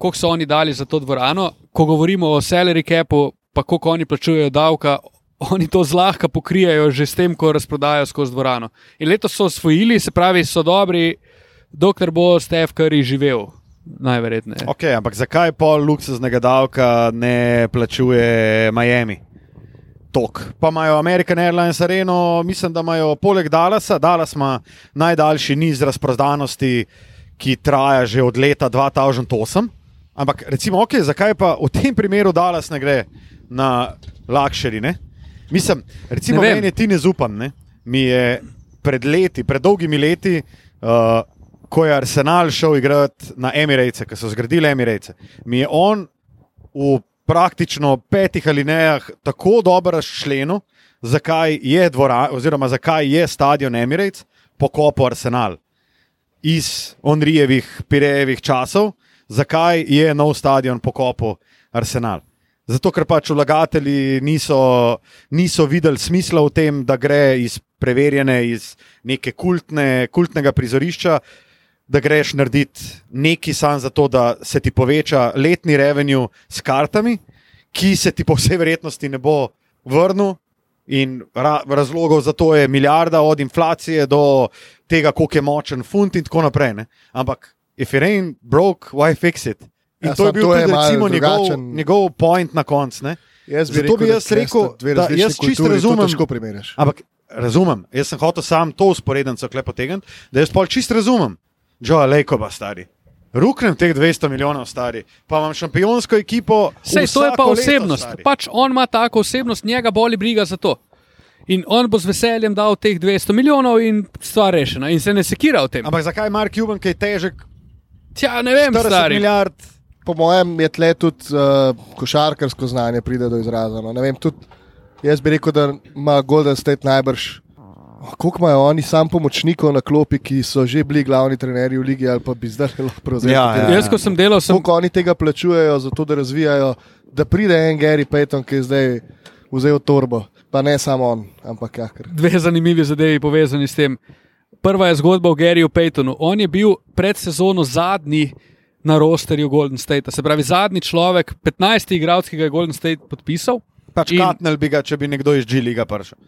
[0.00, 1.52] koliko so oni dali za to dvorano.
[1.72, 4.98] Ko govorimo o salary capu, pa koliko oni plačujejo davka,
[5.38, 8.68] oni to zlahka pokrijajo že s tem, ko razprodajo skozi dvorano.
[8.98, 11.14] In letos so osvojili, se pravi, so dobri,
[11.72, 13.46] dokler bo Stef Curry živel.
[14.00, 14.64] Najverjetneje.
[14.66, 19.18] Okay, ampak zakaj pol luksuznega davka ne plačuje Miami?
[20.12, 20.40] Tok.
[20.60, 24.60] Pa imajo American Airlines areno, mislim, da imajo poleg Dallasa, Dallas ima
[24.94, 26.84] najdaljši niz razprodanosti,
[27.36, 29.68] ki traja že od leta 2008.
[30.20, 32.96] Ampak recimo, okay, zakaj pa v tem primeru Dallas ne gre
[33.48, 33.96] na
[34.28, 34.82] luxury?
[34.84, 34.98] Ne?
[35.48, 35.80] Mislim,
[36.12, 37.32] recimo, Ne meni ti ne zupam.
[37.40, 37.52] Ne?
[37.84, 38.42] Mi je
[38.82, 40.42] pred leti, pred dolgimi leti,
[40.84, 41.24] uh,
[41.70, 45.14] ko je Arsenal šel igrati na Emirate, ko so zgradili Emirate,
[45.46, 46.04] mi je on
[46.74, 50.60] v praktično petih alinejah tako dobro razčlenil,
[51.02, 54.24] zakaj je dvorana, oziroma zakaj je stadion Emirates
[54.58, 55.56] pokopal Arsenal
[56.42, 58.92] iz Onrijevih, Pirejevih časov,
[59.30, 61.38] zakaj je nov stadion pokopal
[61.70, 62.20] Arsenal.
[62.70, 65.00] Zato, ker pač vlagatelji niso,
[65.34, 71.16] niso videli smisla v tem, da gre iz preverjene, iz neke kultne, kultnega prizorišča,
[71.90, 77.16] da greš narediti neki sam za to, da se ti poveča letni revenue s kartami,
[77.74, 79.50] ki se ti po vsej verjetnosti ne bo
[79.84, 80.36] vrnil.
[80.90, 84.48] In ra razlogov za to je milijarda, od inflacije do
[84.90, 86.74] tega, koliko je močen funt in tako naprej.
[86.74, 86.86] Ne?
[87.12, 89.62] Ampak, if it ain't broke, why fix it?
[90.00, 93.04] In Ja, to je bil to je tudi recimo, njegov, drugačen- njegov point na koncu.
[93.04, 93.16] ne.
[93.46, 96.74] Jaz Zato bi jaz tule rekel, sta dve da jaz čisto razumem- Težko primerjaš.
[96.76, 101.36] Ampak razumem, jaz sem hotel sam to usporednico klepotegati, da jaz pol čist razumem,
[101.80, 102.86] Joe Lejkova stari.
[103.32, 106.72] Ruknem teh 200 milijonov stari, pa imam šampionsko ekipo.
[106.82, 108.02] Sej, to je pa leto, osebnost.
[108.02, 108.22] stari.
[108.22, 110.76] Pač on ima tako osebnost, njega boli briga za to.
[111.46, 114.90] In on bo z veseljem dal teh 200 milijonov in stvar rešena.
[114.90, 115.86] In se ne sekira o tem.
[115.86, 117.34] Ampak zakaj Mark Cuban, ki je težek
[118.20, 119.14] Tja, ne vem, 40 stari.
[119.14, 119.52] milijard?
[120.04, 123.80] Po mojem je tle tudi uh, košarkarsko znanje pride do izraza.
[123.80, 123.92] No.
[123.92, 124.36] Ne Vem, tudi,
[125.02, 127.40] jaz bi rekel, da ima Golden State najbrž.
[128.16, 132.08] Koliko imajo oni sam pomočnikov na klopi, ki so že bili glavni trenerji v ligi
[132.08, 133.32] ali pa bi zdaj lahko prevzeli?
[133.32, 133.76] Ja, te- ja.
[133.76, 136.74] Jaz, ko sem delal, sem Koliko oni tega plačujejo, zato da razvijajo,
[137.12, 138.86] da pride en Gary Payton, ki je zdaj
[139.52, 140.24] vzel torbo.
[140.50, 142.08] Pa ne samo on, ampak ja, ker.
[142.10, 143.98] dve zanimivi zadevi povezani s tem.
[144.60, 146.16] Prva je zgodba o Garyju Paytonu.
[146.18, 148.32] On je bil pred sezono zadnji
[148.84, 151.96] na rosterju Golden State, se pravi zadnji človek, 15.
[151.96, 153.60] igralec, ki ga je Golden State podpisal.
[153.94, 156.18] Pač In- katnel bi ga, če bi nekdo iz G-liga prišel.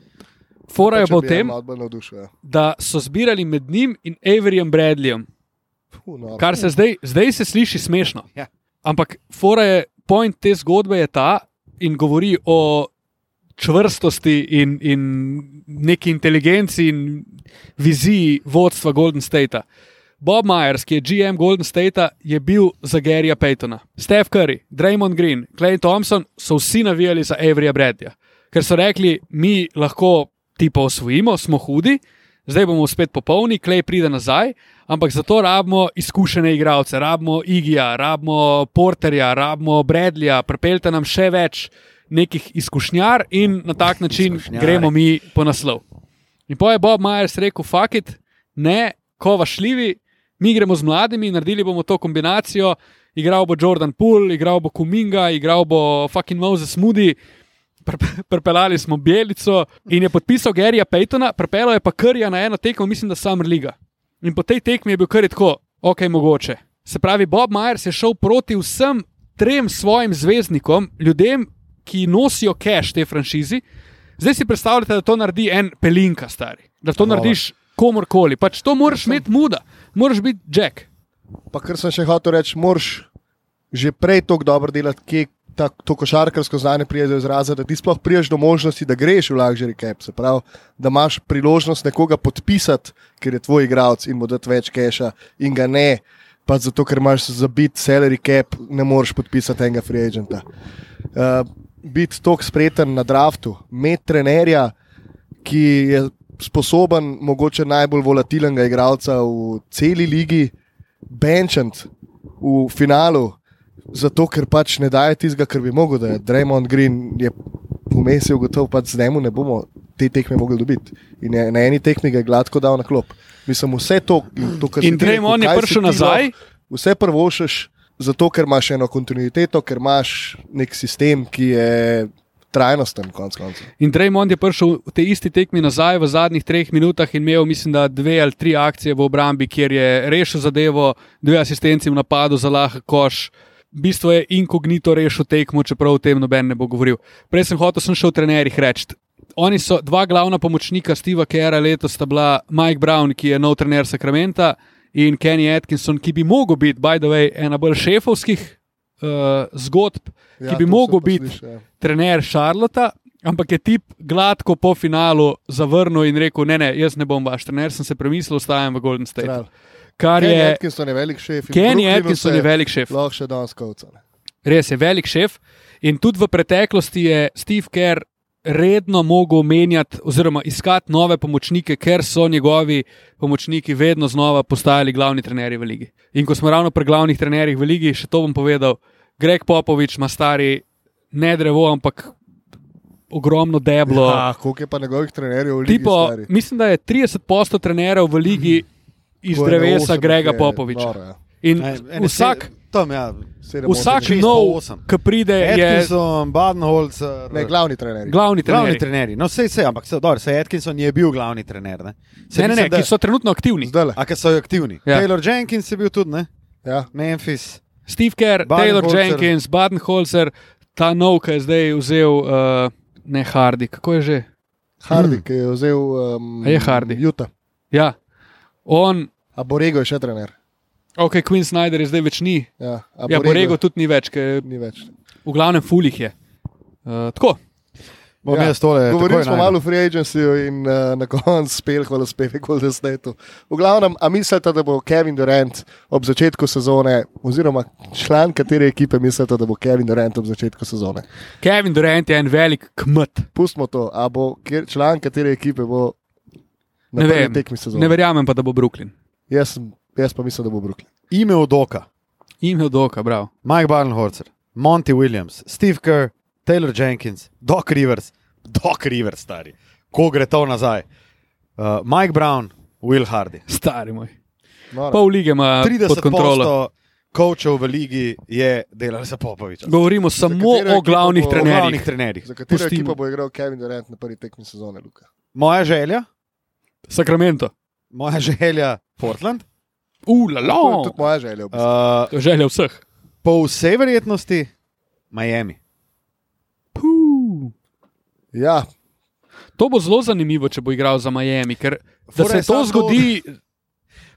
[0.72, 2.28] Fora je pa v tem, navdušil, ja.
[2.42, 5.26] da so zbirali med njim in Averyjem Bradleyjem,
[6.06, 6.36] no.
[6.40, 8.24] kar se zdaj, zdaj se sliši smešno.
[8.34, 8.46] Ja.
[8.82, 11.38] Ampak fora je, point te zgodbe je ta
[11.80, 12.86] in govori o
[13.62, 15.02] čvrstosti in, in
[15.66, 17.24] neki inteligenci in
[17.78, 19.62] viziji vodstva Golden Statea.
[20.22, 23.80] Bob Myers, ki je GM Golden Statea, je bil za Garyja Paytona.
[23.96, 28.14] Steph Curry, Draymond Green, Clay Thompson so vsi navijali za Averyja Bradleya,
[28.52, 31.98] ker so rekli, mi lahko tipo osvojimo, smo hudi,
[32.46, 34.52] zdaj bomo spet popolni, Clay pride nazaj,
[34.86, 41.66] ampak zato rabimo izkušene igralce, rabimo Igija, rabimo Porterja, rabimo Bradleya, pripeljte nam še več
[42.12, 44.66] nekih izkušnjar in na tak način Izkušnjari.
[44.66, 45.80] gremo mi po naslov.
[46.48, 48.18] In pa je Bob Myers rekel: Fuck it,
[48.54, 49.94] ne, ko vašljivi,
[50.38, 52.74] mi gremo z mladimi, naredili bomo to kombinacijo.
[53.14, 57.14] Igral bo Jordan Poole, igral bo Kuminga, igral bo fucking Moses Moody.
[57.84, 62.56] Pre- Prepeljali smo Bjelico in je podpisal Garyja Paytona, prepeljal je pa Krja na eno
[62.56, 63.72] tekmo, mislim, da Summer Liga.
[64.22, 66.56] In po tej tekmi je bil kar tako, ok, mogoče.
[66.84, 69.02] Se pravi, Bob Myers je šel proti vsem
[69.36, 71.46] trem svojim zvezdnikom, ljudem,
[71.84, 73.60] ki nosijo cash te franšizi.
[74.18, 76.70] Zdaj si predstavljate, da to naredi en pelinka, stari.
[76.80, 77.16] Da to Hvala.
[77.16, 78.36] narediš komorkoli.
[78.36, 79.62] Pač to moraš imeti muda,
[79.94, 80.86] moraš biti Jack.
[81.52, 83.00] Pa kar sem še hotel reči, moraš
[83.72, 87.76] že prej tako dobro delati, kje ta, to košarkarsko znanje pride do izraza, da ti
[87.76, 90.02] sploh priješ do možnosti, da greš v luxury cap.
[90.02, 90.40] Se pravi,
[90.78, 95.54] da imaš priložnost nekoga podpisati, ker je tvoj igralec in mu dati več keša, in
[95.54, 96.02] ga ne,
[96.46, 100.42] pa zato, ker imaš zabit salary cap, ne moreš podpisati enega free agenta.
[101.12, 101.42] Uh,
[101.84, 104.70] biti tako spreten na draftu, imeti trenerja,
[105.42, 106.02] ki je
[106.38, 110.50] sposoben, mogoče najbolj volatilenega igralca v celi ligi,
[111.00, 111.86] benčant
[112.40, 113.32] v finalu,
[113.92, 117.30] zato ker pač ne daje tistega, kar bi mogel, da je Draymond Green je
[117.86, 119.64] vmes je ugotovil, pač z njim ne bomo
[119.96, 120.94] te tekme mogli dobiti.
[121.20, 123.06] In je, na eni tekmi je gladko dal na klop.
[123.46, 124.22] Mislim, vse to,
[124.60, 126.24] to kar In si ti rekel, Draymond je prišel nazaj?
[126.24, 127.68] lahko- Vse prvošeš,
[128.02, 131.70] zato ker imaš eno kontinuiteto, ker imaš nek sistem, ki je
[132.52, 133.66] trajnosten, konc koncev.
[133.80, 137.46] In Draymond je prišel v tej isti tekmi nazaj v zadnjih treh minutah in imel,
[137.48, 141.96] mislim, da dve ali tri akcije v obrambi, kjer je rešil zadevo, dve asistenci v
[141.96, 143.30] napadu za lahek koš.
[143.72, 147.00] V bistvu je inkognito rešil tekmo, čeprav o tem noben ne bo govoril.
[147.32, 148.92] Prej sem hotel sem še o trenerjih reči.
[149.40, 153.56] Oni so dva glavna pomočnika Steva Kera letos, sta bila Mike Brown, ki je nov
[153.56, 154.58] trener Sakramenta,
[154.92, 158.42] in Kenny Atkinson, ki bi mogel biti, by the way, ena bolj šefovskih
[159.02, 161.58] uh, zgodb, ki bi mogel biti ja.
[161.82, 162.90] trener Šarlota,
[163.24, 167.48] ampak je tip gladko po finalu zavrnil in rekel: Ne, ne, jaz ne bom vaš
[167.48, 169.28] trener, sem se premislil, ostajam v Golden State.
[169.28, 169.50] Kralj.
[169.96, 171.50] Kar Kenny je Atkinson je velik šef.
[171.52, 172.90] Kenny Atkinson je velik šef.
[172.90, 173.90] Lahko še danes kovca.
[173.92, 174.00] ne.
[174.42, 175.36] Res je velik šef.
[175.82, 178.02] In tudi v preteklosti je Steve Kerr
[178.44, 182.82] redno mogel menjati oziroma iskati nove pomočnike, ker so njegovi
[183.16, 185.90] pomočniki vedno znova postajali glavni trenerji v ligi.
[186.12, 188.76] In ko smo ravno pri glavnih trenerjih v ligi, še to bom povedal,
[189.18, 190.60] Greg Popovič ima stari
[191.10, 192.08] ne drevo, ampak
[193.10, 194.10] ogromno deblo.
[194.10, 195.78] Ja, koliko je pa njegovih trenerjev v ligi?
[195.78, 196.26] Tipo, stari?
[196.28, 198.62] mislim, da je 30% trenerjev v ligi
[199.22, 200.86] iz Ko drevesa Grega Popoviča.
[200.86, 201.14] noro, ja.
[201.42, 203.12] In ene vsak, se- Tam, ja.
[203.44, 204.78] Sedem, osem, vsak šest, nov, pa osem.
[204.88, 207.32] ki pride, je Atkinson, Badenholzer.
[207.34, 208.08] Ne, glavni trener.
[208.08, 209.12] glavni Glavni trener.
[209.18, 211.84] No, sej se, ampak se, dobro, se Atkinson je bil glavni trener.
[211.84, 211.92] Ne,
[212.30, 213.68] Saj Ne, ne, ne, da- ki so trenutno aktivni.
[213.68, 213.92] Zdaj.
[213.96, 214.80] A, ki so aktivni.
[214.86, 214.98] Ja.
[215.02, 216.26] Taylor Jenkins je bil tudi, ne?
[216.64, 216.84] Ja.
[216.92, 217.60] Memphis.
[217.86, 218.88] Steve Kerr, Taylor.
[218.88, 220.30] Jenkins, Badenholzer,
[220.74, 222.72] ta nov, ki je zdaj vzel, uh,
[223.04, 224.18] ne Hardy, kako je že?
[224.88, 226.96] Hardy, ki je vzel um, A je Hardy?
[226.96, 227.28] Juta.
[227.70, 227.92] Ja,
[228.64, 230.32] on, A Borego je še trener.
[230.96, 232.46] Ok, Queen Snyder je zdaj več ni.
[232.58, 234.82] Ja, a Ja, Borego tudi ni več, ker ni več.
[235.24, 236.12] v glavnem fulih je.
[236.84, 237.38] Uh, tako,
[238.24, 238.92] Bom Ja, tole.
[238.92, 239.44] Govorili smo najdel.
[239.44, 243.10] malo o free agencyju in uh, na koncu spel, hvala spet, Golden State.
[243.50, 248.98] V glavnem, a mislite, da bo Kevin Durant ob začetku sezone, oziroma član katere ekipe
[249.02, 251.02] mislite, da bo Kevin Durant ob začetku sezone?
[251.40, 253.24] Kevin Durant je en velik kmet.
[253.34, 255.90] Pustimo to, a bo kjer, član katere ekipe bo
[256.92, 257.80] na Ne vem, tekmi sezone.
[257.82, 258.92] ne verjamem pa, da bo Brooklyn.
[259.30, 260.88] Jaz, sem- jaz pa mislim, da bo Brooklyn.
[261.10, 261.84] Ime Odoka,
[262.40, 263.26] Ime Doka, prav.
[263.42, 266.08] Mike Barnholzer, Monty Williams, Steve Kerr,
[266.44, 268.12] Taylor Jenkins, Doc Rivers,
[268.44, 269.52] Doc Rivers, stari.
[269.90, 270.82] Ko gre to nazaj?
[271.56, 272.50] Uh, Mike Brown,
[272.82, 273.40] Will Hardy.
[273.46, 274.08] Stari moj.
[274.72, 274.90] Noro.
[274.92, 276.44] Pol lige ima pod kontrolo.
[276.44, 276.68] 30%
[277.12, 279.66] coachov v ligi je delal za Popoviča.
[279.68, 280.34] Govorimo samo
[280.76, 281.58] o glavnih bo- O trenerjih.
[281.58, 282.26] glavnih trenerjih.
[282.26, 282.80] Za katero Pustimo.
[282.80, 285.06] ekipo bo igral Kevin Durant na prvi tekmi sezone, Luka?
[285.34, 286.02] Moja želja,
[286.88, 287.48] Sacramento.
[287.90, 289.44] moja želja, Portland.
[290.02, 291.44] To je Ulala, tudi moja želja.
[291.44, 291.62] v bistvu.
[291.62, 292.72] Uh, to je želja vseh.
[293.22, 294.40] po vsej verjetnosti
[295.08, 295.58] Miami.
[296.72, 297.52] Puh.
[298.32, 298.64] Ja,
[299.54, 302.58] To bo zelo zanimivo, če bo igral za Miami, ker da Fora se to samo
[302.58, 303.22] to- zgodi,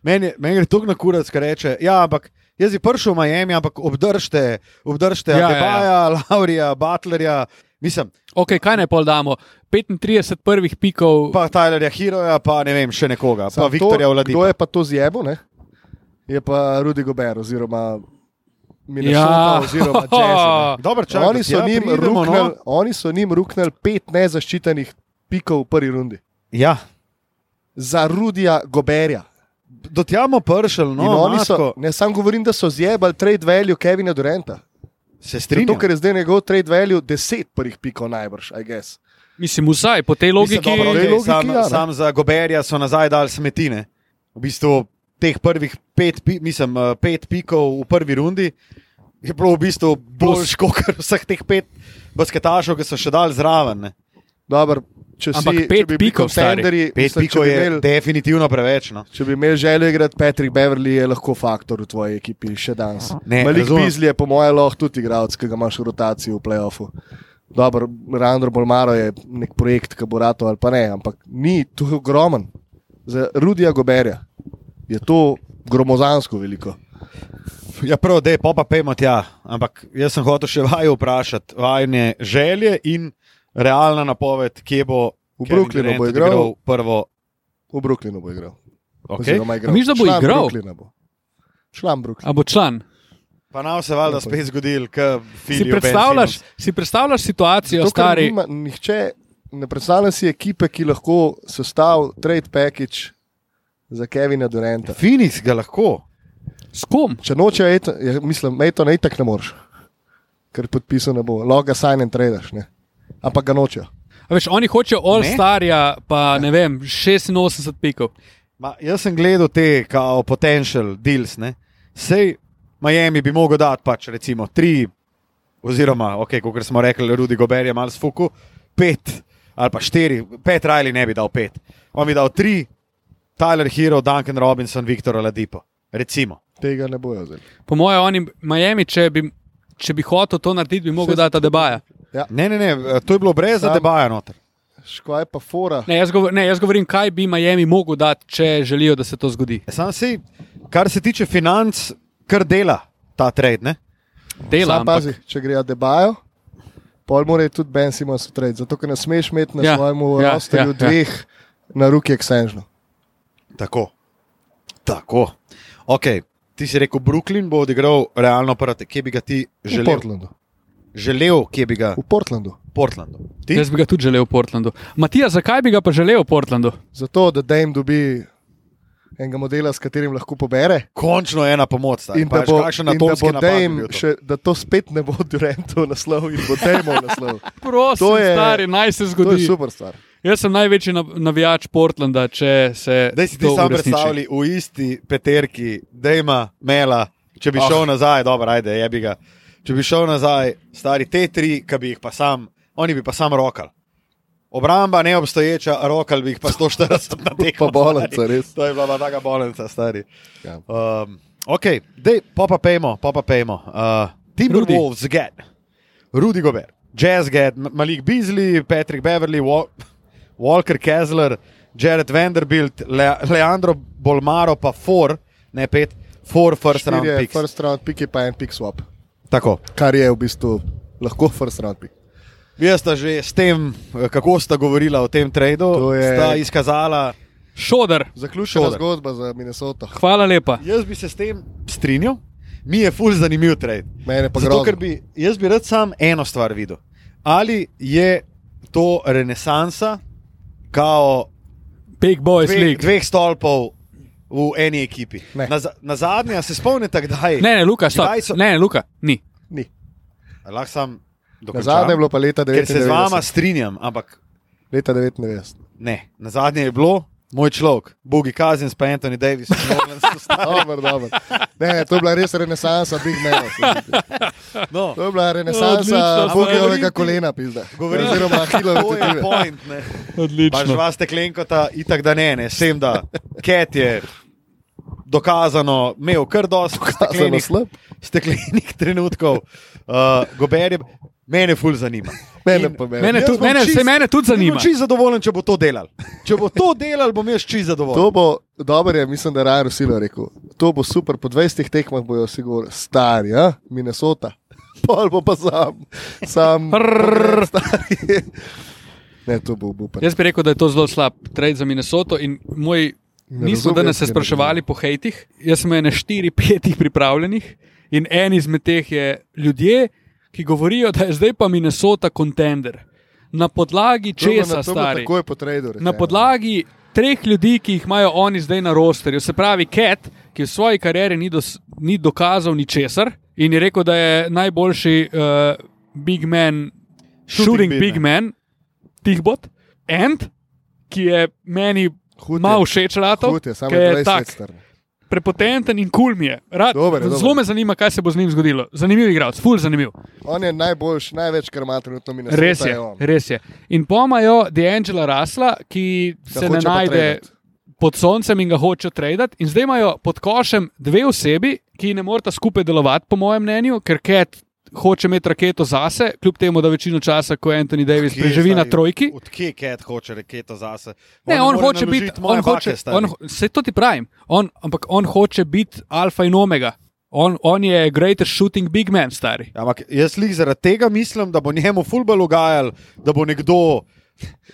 [0.02, 3.54] Meni, meni gre tukaj na kurac, ki reče: Ja, ampak jaz bi prišel v Miami,
[3.54, 6.22] ampak obdržite, obdržite Ja, ja, ja, Adebaja, ja, ja.
[6.30, 7.46] Laurija, Butlerja,
[7.82, 9.34] mislim, ok, kaj naj pol damo?
[9.68, 14.14] 35 prvih pikov, pa Tylerja Heroja, pa ne vem, še nekoga, Samo pa Viktorja to,
[14.14, 14.38] Vladimira.
[14.38, 15.24] Kdo je pa to zjebo?
[15.24, 15.36] Ne?
[16.28, 18.00] Je pa Rudy Gober, oziroma Ja.
[18.88, 20.80] Minnesota, oziroma Jazz.
[20.80, 22.56] Dobro, čakaj, Oni, so njim pridemo, ruknili- no.
[22.66, 24.94] oni so njim ruknili pet nezaščitenih
[25.30, 26.18] pikov v prvi rundi.
[26.52, 26.78] Ja,
[27.76, 29.24] Za Rudija Goberja.
[29.68, 33.14] do tja bomo prišli, No, In oni so, Matko, ne sam govorim, da so zjebali
[33.14, 34.60] trade value Kevina Duranta.
[35.22, 35.80] se Zato, strinjam.
[35.80, 39.00] ker je zdaj njegov trade value deset prvih pikov najbrž, I guess.
[39.38, 40.70] mislim, vsaj po tej Mislim, logiki.
[40.70, 41.64] dobro, Tej okay, logiki, sam, ja, ne.
[41.66, 43.86] sam za Goberja so nazaj dali smetine.
[44.36, 44.86] V bistvu
[45.20, 48.52] teh prvih pet, mislim, eh, pet pikov v prvi rundi
[49.22, 51.66] je bilo v bistvu boljš kot vseh teh pet
[52.16, 53.88] basketašov, ki so še dali zraven.
[53.88, 53.92] Ne.
[54.46, 54.84] Dobar,
[55.18, 57.82] če si, Ampak če pet bi bili pikov, contenderji, Pet mislim, če pikov je imeli-
[57.82, 58.92] definitivno preveč.
[58.94, 59.06] No.
[59.10, 63.10] Če bi imel željo igrati Patrick Beverly, je lahko faktor v tvoji ekipi še danes.
[63.26, 63.66] Ne, Malik.
[63.66, 66.92] Bizli je po mojem lahko tudi igralec, ki ga imaš v rotaciji v playoffu.
[67.56, 71.88] Dobro, Randro Bolmaro je nek projekt, ki bo rato ali pa ne, ampak ni, to
[71.88, 72.46] je ogromen.
[73.06, 74.20] Za Rudija Goberja
[74.88, 76.76] je to gromozansko veliko.
[77.84, 79.24] Ja, prav, da je pa pojmo tja.
[79.44, 83.12] Ampak jaz sem hotel še vaju vprašati, vajne želje in
[83.54, 86.54] realna napoved, kje bo V Brooklynu bo igral.
[86.66, 87.06] prvo.
[87.74, 88.56] V Brooklynu bo igral.
[89.10, 89.36] Okay.
[89.36, 89.70] Igral.
[89.70, 90.48] A misliš, da bo Član igral?
[90.48, 90.92] Brooklyna bo.
[91.72, 92.30] Član Brooklyna.
[92.30, 92.84] A bo član?
[93.52, 98.26] Pa nam se valjda spet zgodil, kot Si predstavljaš, si predstavljaš situacijo, Zato, stari?
[98.26, 99.12] Nima, nihče
[99.52, 103.15] ne predstavlja si ekipe, ki lahko sestavi trade package
[103.90, 104.94] za Kevina Duranta.
[104.94, 106.02] Phoenix ga lahko.
[106.74, 107.16] S kom?
[107.22, 109.54] Če noče, Ejton- ja, mislim, Ejto ne itak ne moreš,
[110.54, 111.44] ker podpisal ne bo.
[111.44, 112.66] Loga sign and tradeš, ne.
[113.22, 113.86] Ampak ga nočejo.
[114.30, 118.10] A Veš, oni hočejo All-Starja, pa ne vem, 86 pikov.
[118.58, 121.38] Ma, jaz sem gledal te kao potential deals.
[121.38, 121.54] Ne?
[121.94, 122.36] Sej
[122.82, 124.88] Miami bi mogel dati pač recimo tri,
[125.66, 128.30] oziroma, okay, kot smo rekli, Rudi Gober je mal sfuku,
[128.76, 129.22] pet
[129.56, 131.56] ali pa štiri, pet Riley ne bi dal pet.
[131.94, 132.66] On bi dal tri,
[133.38, 135.64] Tyler Hero, Duncan Robinson, Viktor Ladipo.
[135.92, 136.42] Recimo.
[136.62, 137.40] Tega ne bojo zdaj.
[137.66, 139.26] Po mojem, oni Miami, če bi,
[139.78, 141.82] če bi hotel to narediti, bi mogel dati debaja.
[142.30, 144.36] Ne, ne, ne, to je bilo brez Sam- debaja noter.
[144.86, 145.84] Škoda je pa fora.
[145.88, 149.18] Ne jaz, govor, ne, jaz govorim, kaj bi Miami mogel dati, če želijo, da se
[149.18, 149.60] to zgodi.
[149.68, 150.20] Sam si,
[150.70, 151.92] kar se tiče financ,
[152.28, 152.78] kar dela
[153.16, 153.64] ta trade.
[153.66, 153.76] Ne?
[154.52, 156.14] Dela, Sam pazi, če grejo debajo,
[157.06, 160.00] pol mora tudi Ben Simons utreti, zato ker ne smeš imeti na Ja, ja, svojem
[160.06, 161.52] ja, ja, rosterju ja, ja, dveh ja.
[161.82, 162.64] na ruki eksenžno.
[163.56, 163.90] Tako.
[164.84, 165.32] Tako.
[165.88, 166.22] Okay.
[166.54, 168.86] Ti si rekel, Brooklyn bo odigral realno proti.
[168.86, 169.86] Kje bi ga ti V želel?
[169.88, 170.28] Portlandu.
[170.96, 172.50] Želel, kje bi ga V Portlandu.
[172.62, 173.18] v Portlandu.
[173.46, 173.54] Ti?
[173.54, 174.72] Jaz bi ga tudi želel v Portlandu.
[174.96, 176.72] Matija, zakaj bi ga pa želel v Portlandu?
[176.94, 178.24] Zato, da Dame dobi
[179.18, 180.88] enega modela, s katerim lahko pobere.
[180.94, 182.00] Končno ena pomoč.
[182.02, 182.22] stari.
[182.22, 185.88] In Pa da bo, in da bo Dame, še, da to spet ne bo Durantov
[185.88, 187.40] naslov in bo Dame naslov.
[187.62, 189.46] Prosim, To je- stari, naj se To je zgodi.
[189.46, 189.96] super stvar.
[190.26, 193.12] Jaz sem največji nav- navijač Portlanda, če se.
[193.14, 193.84] Daj si ti to sam uresniči.
[193.84, 197.04] predstavljaj v isti peterki, da ima Mela,
[197.40, 197.68] če bi Ah.
[197.70, 199.16] šel nazaj, dobro, ajde, je bi ga.
[199.64, 203.14] Če bi šel nazaj, stari te tri, ki bi jih pa sam, oni bi pa
[203.14, 203.70] sam rokal.
[204.52, 207.54] Obramba neobstoječa, rokal bi jih pa 140 na teh.
[207.60, 208.54] Pa bolnica, res.
[208.54, 210.04] To je bila pa taka bolnica, stari.
[210.44, 210.58] Ja.
[210.66, 211.66] Um, ok,
[211.98, 213.62] dej, pa pa pejmo, pa pa pejmo.
[213.68, 215.34] Uh, Timberwolves get,
[216.14, 219.68] Rudy Gobert, Jazz get, M- Malik Beasley, Patrick Beverly, Wal
[220.38, 221.38] Walker Kessler,
[221.76, 225.18] Jared Vanderbilt, Le Leandro Bolmaro, pa four,
[225.54, 227.34] ne pet, four first round picks.
[227.34, 228.82] First round pick je pa en pick swap,
[229.30, 229.60] Tako.
[229.76, 230.62] kar je v bistvu
[231.02, 231.94] lahko first round pick.
[232.58, 233.74] Jaz sta že s tem,
[234.10, 237.14] kako sta govorila o tem tradu, je- sta izkazala.
[237.58, 238.76] Šodr, Zaključena Škoda.
[238.76, 239.88] zgodba za Minnesoto.
[239.90, 240.58] hvala lepa.
[240.64, 242.18] Jaz bi se s tem strinjal,
[242.66, 243.84] mi je ful zanimiv trade.
[244.06, 246.78] Mene pa Zato, ker bi, jaz bi rad sam eno stvar videl.
[247.24, 248.22] Ali je
[248.72, 250.00] to renesansa,
[250.76, 251.26] kao
[251.98, 252.78] Big Boys dve, League.
[252.78, 253.72] dveh stolpov
[254.28, 255.20] v eni ekipi.
[255.34, 255.48] Ne.
[255.48, 257.40] Na, na zadnje, a se spomnite, kdaj?
[257.42, 258.06] Ne, ne, Luka, stop.
[258.20, 259.16] So- Ne, ne, Luka, ni.
[259.50, 259.64] Ni.
[260.46, 261.00] Lahko sam Na
[261.42, 261.64] dokončam.
[261.64, 263.22] zadnje je bilo pa leta Ker se z vama 99.
[263.24, 264.20] strinjam, ampak
[264.72, 265.56] Leta 99.
[265.80, 266.10] ne.
[266.18, 269.52] Na zadnje je bilo moj človek, Bogi Kazin, pa Anthony Davis.
[270.06, 270.46] So stari.
[270.46, 271.10] Dobar, dobar.
[271.56, 273.44] Ne, to je bila res renesansa Big Mena.
[274.70, 276.32] no, To je bila Odlično, renesansa.
[276.32, 277.64] Bogijevega kolena, pizda.
[277.76, 279.22] Govorim- Oziroma Ahilove to je tetive.
[279.22, 279.58] point.
[279.66, 279.80] Ne.
[280.16, 280.66] Pa Odlično.
[280.68, 282.50] žva steklenkota, itak da ne, ne.
[282.50, 283.02] Sem da,
[283.42, 284.02] Ket je
[285.06, 287.68] dokazano imel kar dosti Kazano steklenih, slab.
[288.02, 289.40] steklenih trenutkov.
[289.84, 289.94] Uh,
[290.36, 290.80] Gober je,
[291.28, 292.12] mene ful zanima.
[292.46, 293.02] Mene In- mene.
[293.02, 294.54] Mene, tudi, bom mene, čist- mene tudi zanima.
[294.54, 295.88] bom čist zadovoljen, če bo to delal.
[296.24, 297.98] Če bo to delal, bom jaz čist zadovoljen.
[297.98, 298.26] To bo,
[298.58, 300.28] dobro je, mislim, da je Rajan Silo rekel.
[300.58, 304.32] To bo super, po 20 tekmah bojo si govorili, stari, ja, Minnesota.
[304.84, 305.82] Pol bo pa sam,
[306.24, 307.46] sam, Prrr.
[307.46, 308.22] stari.
[309.26, 310.04] Ne, to bo upan.
[310.04, 312.20] Jaz bi rekel, da je to zelo slab trade za Minnesoto.
[312.20, 312.94] in Moj,
[313.28, 315.16] Ne nismo razumem, danes se spraševali po hejtih.
[315.42, 317.56] Jaz sem ene štiri, petih pripravljenih
[317.92, 319.06] in en izmed teh je
[319.38, 319.88] ljudje,
[320.36, 322.80] ki govorijo, da je zdaj pa Minnesota kontender.
[323.32, 325.06] Na podlagi česa, stari?
[325.38, 325.80] Tradu.
[325.80, 329.20] Na podlagi treh ljudi, ki jih imajo oni zdaj na rosterju.
[329.20, 333.84] Se pravi, Cat, ki v svoji karieri ni, dos, ni dokazal ničesar in je rekel,
[333.84, 336.72] da je najboljši uh, big man,
[337.28, 338.32] shooting, shooting big big man,
[339.04, 339.48] Tihbot,
[339.88, 340.30] Ant,
[340.90, 341.90] ki je meni
[342.28, 342.42] Hud je.
[342.42, 344.52] malo všeč ratov, Hud je, samo je je 20 let tak, star.
[345.10, 346.40] Prepotenten in kul cool mi je.
[346.52, 347.04] Rad, je, dober.
[347.10, 348.68] zelo me zanima, kaj se bo z njim zgodilo.
[348.74, 349.90] Zanimiv igralec, full zanimiv.
[350.26, 352.42] On je najboljši, največ, kar ima trenutno Minnesota.
[352.42, 352.98] Res je, on.
[353.00, 353.40] res je.
[353.70, 357.32] In pomajo D'Angela Rasla, ki Ga se ne najde tradat.
[357.80, 359.36] pod soncem in ga hoče tradati.
[359.40, 363.80] In zdaj imajo pod košem dve osebi, ki ne morata skupaj delovati, po mojem mnenju,
[363.80, 364.45] ker Cat
[364.76, 368.56] hoče imeti raketo zase, kljub temu, da večino časa, ko Anthony Davis Kje, preživi na
[368.56, 369.12] stari, trojki.
[369.16, 370.94] Odkje Ket hoče reketo zase?
[371.26, 375.06] Ne, on hoče biti, on hoče, Bake, on, saj to ti pravim, on, ampak on
[375.06, 376.72] hoče biti alfa in omega.
[377.10, 379.52] On, on je greatest shooting big man, stari.
[379.56, 383.82] Ja, Ampak jaz lih zaradi tega mislim, da bo njemu fulbal ugajal, da bo nekdo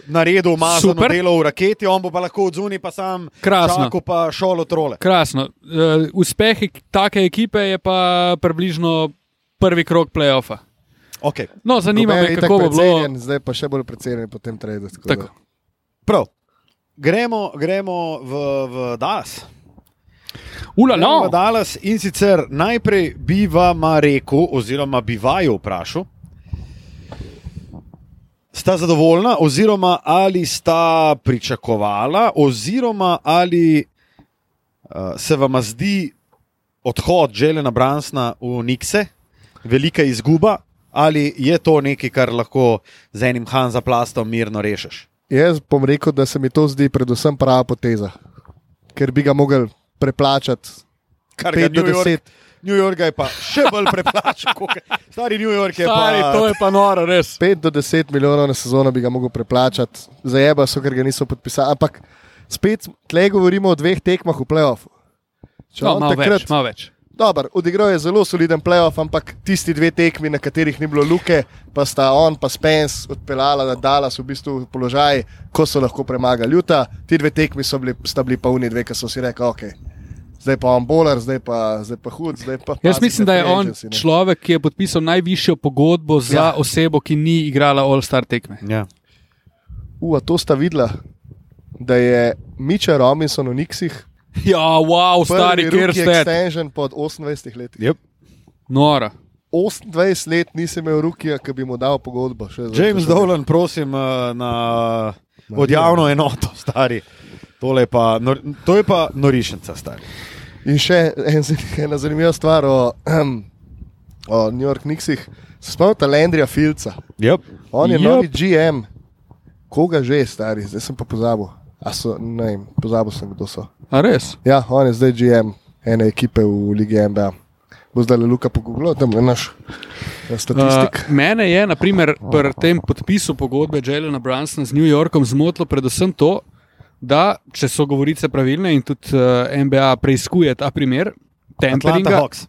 [0.07, 1.11] naredil mazano Super.
[1.11, 3.89] delo v raketi, on bo pa lahko odzuni pa sam Krasno.
[4.05, 4.97] pa šolo trole.
[4.97, 5.49] Krasno.
[5.61, 9.09] Uh, uspeh ek- take ekipe je pa približno
[9.61, 10.57] prvi krok playoffa.
[11.21, 11.47] Okay.
[11.63, 13.05] No, zanima me, kako bo bilo.
[13.15, 14.89] Zdaj pa še bolj precenjen po tem tradu.
[14.89, 15.27] tako da- Tako.
[16.05, 16.25] Prav.
[16.97, 18.31] Gremo, gremo v,
[18.67, 19.45] v Dallas.
[20.75, 21.25] Ula, Gremo no.
[21.25, 26.05] v Dallas in sicer najprej bi vam rekel, oziroma bi vaju vprašal,
[28.53, 33.83] sta zadovoljna, oziroma ali sta pričakovala, oziroma ali
[34.83, 36.13] uh, se vam zdi
[36.83, 39.05] odhod Želena Bransna v Nikse
[39.63, 40.57] velika izguba,
[40.91, 42.79] ali je to nekaj, kar lahko
[43.13, 45.07] z enim Hanza plastom mirno rešiš?
[45.31, 48.11] Jaz bom rekel, da se mi to zdi predvsem prava poteza,
[48.95, 49.67] ker bi ga mogel
[49.99, 50.69] preplačati.
[51.35, 52.19] Kar 5 do 10.
[52.61, 54.75] New York je pa še bolj preplačen, kot
[55.09, 56.33] stari New York je Stari, pa.
[56.35, 57.33] to je pa noro, res.
[57.41, 61.25] 5 do 10 milijonov na sezono bi ga mogel preplačati, zajeba so, ker ga niso
[61.25, 61.73] podpisali.
[61.73, 62.03] Ampak
[62.51, 64.91] spet tle govorimo o dveh tekmah v playoffu.
[65.73, 66.91] Če No, on malo takrat, več, malo več.
[67.21, 71.43] Dober, odigral je zelo soliden playoff, ampak tisti dve tekmi, na katerih ni bilo luke,
[71.73, 76.03] pa sta on pa Spence odpeljala na Dallas v bistvu v položaj, ko so lahko
[76.03, 76.85] premagali Juta.
[77.07, 79.63] Ti dve tekmi so bili, sta bili pa uni dve, ki so si rekli, ok.
[80.41, 82.73] Zdaj pa on boler, zdaj pa, zdaj pa hud, zdaj pa.
[82.81, 86.53] Jaz pazi mislim, da je on agency, človek, ki je podpisal najvišjo pogodbo za Ja.
[86.57, 88.57] osebo, ki ni igrala All-Star tekme.
[88.65, 88.87] Ja.
[90.01, 90.89] U, a to sta videla,
[91.77, 93.93] da je Miča Robinson v Nixih.
[94.45, 96.11] Ja, wow, stari, prvi rookie ste.
[96.13, 97.79] extension pod 28 leti.
[97.79, 97.97] Yep.
[98.69, 99.11] Nora.
[99.51, 99.91] 28
[100.27, 102.47] let nisem imel rukija, ki bi mu dal pogodbo.
[102.47, 103.97] še za- James Dolan, prosim, eh,
[104.33, 105.13] na
[105.51, 107.01] odjavno enoto, stari.
[107.59, 110.01] Tole je pa, nor, to je pa norišnica, stari.
[110.65, 111.43] In še en,
[111.77, 112.93] ena zanimiva stvar o,
[114.27, 115.27] o New York Knicksih.
[115.59, 116.95] Se spomnite Landrija Filca?
[117.19, 117.41] Yep.
[117.71, 118.03] On je Yep.
[118.03, 118.81] novi GM.
[119.69, 121.47] Koga že, stari, zdaj sem pa pozabil.
[121.79, 123.67] A so, ne vem, pozabil sem, kdo so.
[123.91, 124.37] A res?
[124.47, 125.51] Ja, on je zdaj GM
[125.85, 127.31] ene ekipe v Ligi NBA.
[127.91, 129.49] Bo zdaj le Luka pogooglal, tam je naš
[130.29, 131.01] eh, statistik.
[131.03, 135.67] Uh, mene je, na primer, pri tem podpisu pogodbe Jelena Brunsona z New Yorkom zmotilo
[135.67, 136.39] predvsem to,
[137.01, 142.15] da če so govorice pravilne in tudi uh, NBA preizkuje ta primer, Atlanta temperinga.
[142.15, 142.47] Hawks,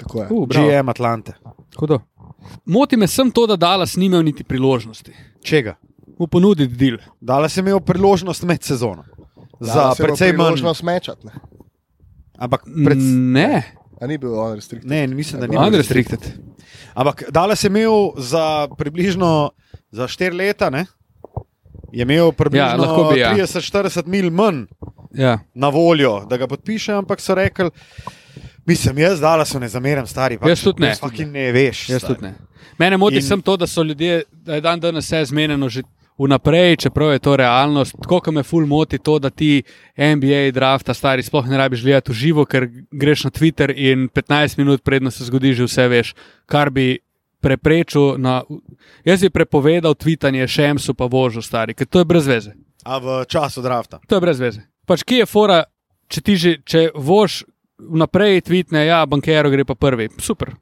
[0.00, 0.26] Tako je.
[0.30, 0.72] Uh, bravo.
[0.72, 1.36] GM Atlante.
[1.76, 2.00] Hudo.
[2.64, 5.12] Moti me sem to, da Dallas ni imel niti priložnosti.
[5.44, 5.76] Čega?
[6.18, 6.96] Mu ponuditi del.
[7.20, 9.04] Dala sem imel priložnost med sezono.
[9.64, 10.36] Za se precej manj.
[10.36, 11.26] priložnost mečati.
[11.26, 11.32] ne.
[12.36, 12.98] Ampak pred,
[13.32, 13.62] Ne,
[14.00, 14.90] A ni bil on restriktiven?
[14.90, 15.50] ne, mislim, da ni.
[15.50, 16.20] bil unrestricted.
[16.94, 19.50] Ampak dala sem imel za približno
[19.90, 20.86] za 4 leta, ne?
[21.92, 23.30] je imel približno lahko bi, ja.
[23.32, 24.64] 30-40 mil manj
[25.12, 25.38] Ja.
[25.54, 27.70] na voljo, da ga podpiše, ampak so rekli,
[28.66, 30.38] mislim, jaz dala so ne zameram, stari.
[30.38, 30.94] pač Jaz tudi ne.
[30.94, 31.88] Fucking ne veš.
[31.88, 32.34] Jaz tudi ne.
[32.78, 35.82] Mene moti In- sem to, da so ljudje, da je dan danes vse zmenjeno že
[36.24, 37.96] vnaprej, čeprav je to realnost.
[38.02, 39.62] Tako kot me ful moti to, da ti
[39.98, 44.58] NBA drafta stari sploh ne rabiš gledati v živo, ker greš na Twitter in 15
[44.58, 46.14] minut predno se zgodi že vse veš,
[46.46, 46.98] kar bi
[47.42, 48.18] preprečil.
[48.18, 48.42] Na,
[49.04, 52.54] jaz bi prepovedal tvitanje Šemsu pa Božu stari, ker to je brez veze.
[52.84, 54.00] A v času drafta.
[54.08, 54.66] To je brez veze.
[54.86, 55.64] Pač kje je fora,
[56.10, 57.44] če ti že, če voš
[57.82, 60.08] vnaprej tvitne, ja, bankero gre pa prvi.
[60.22, 60.54] Super.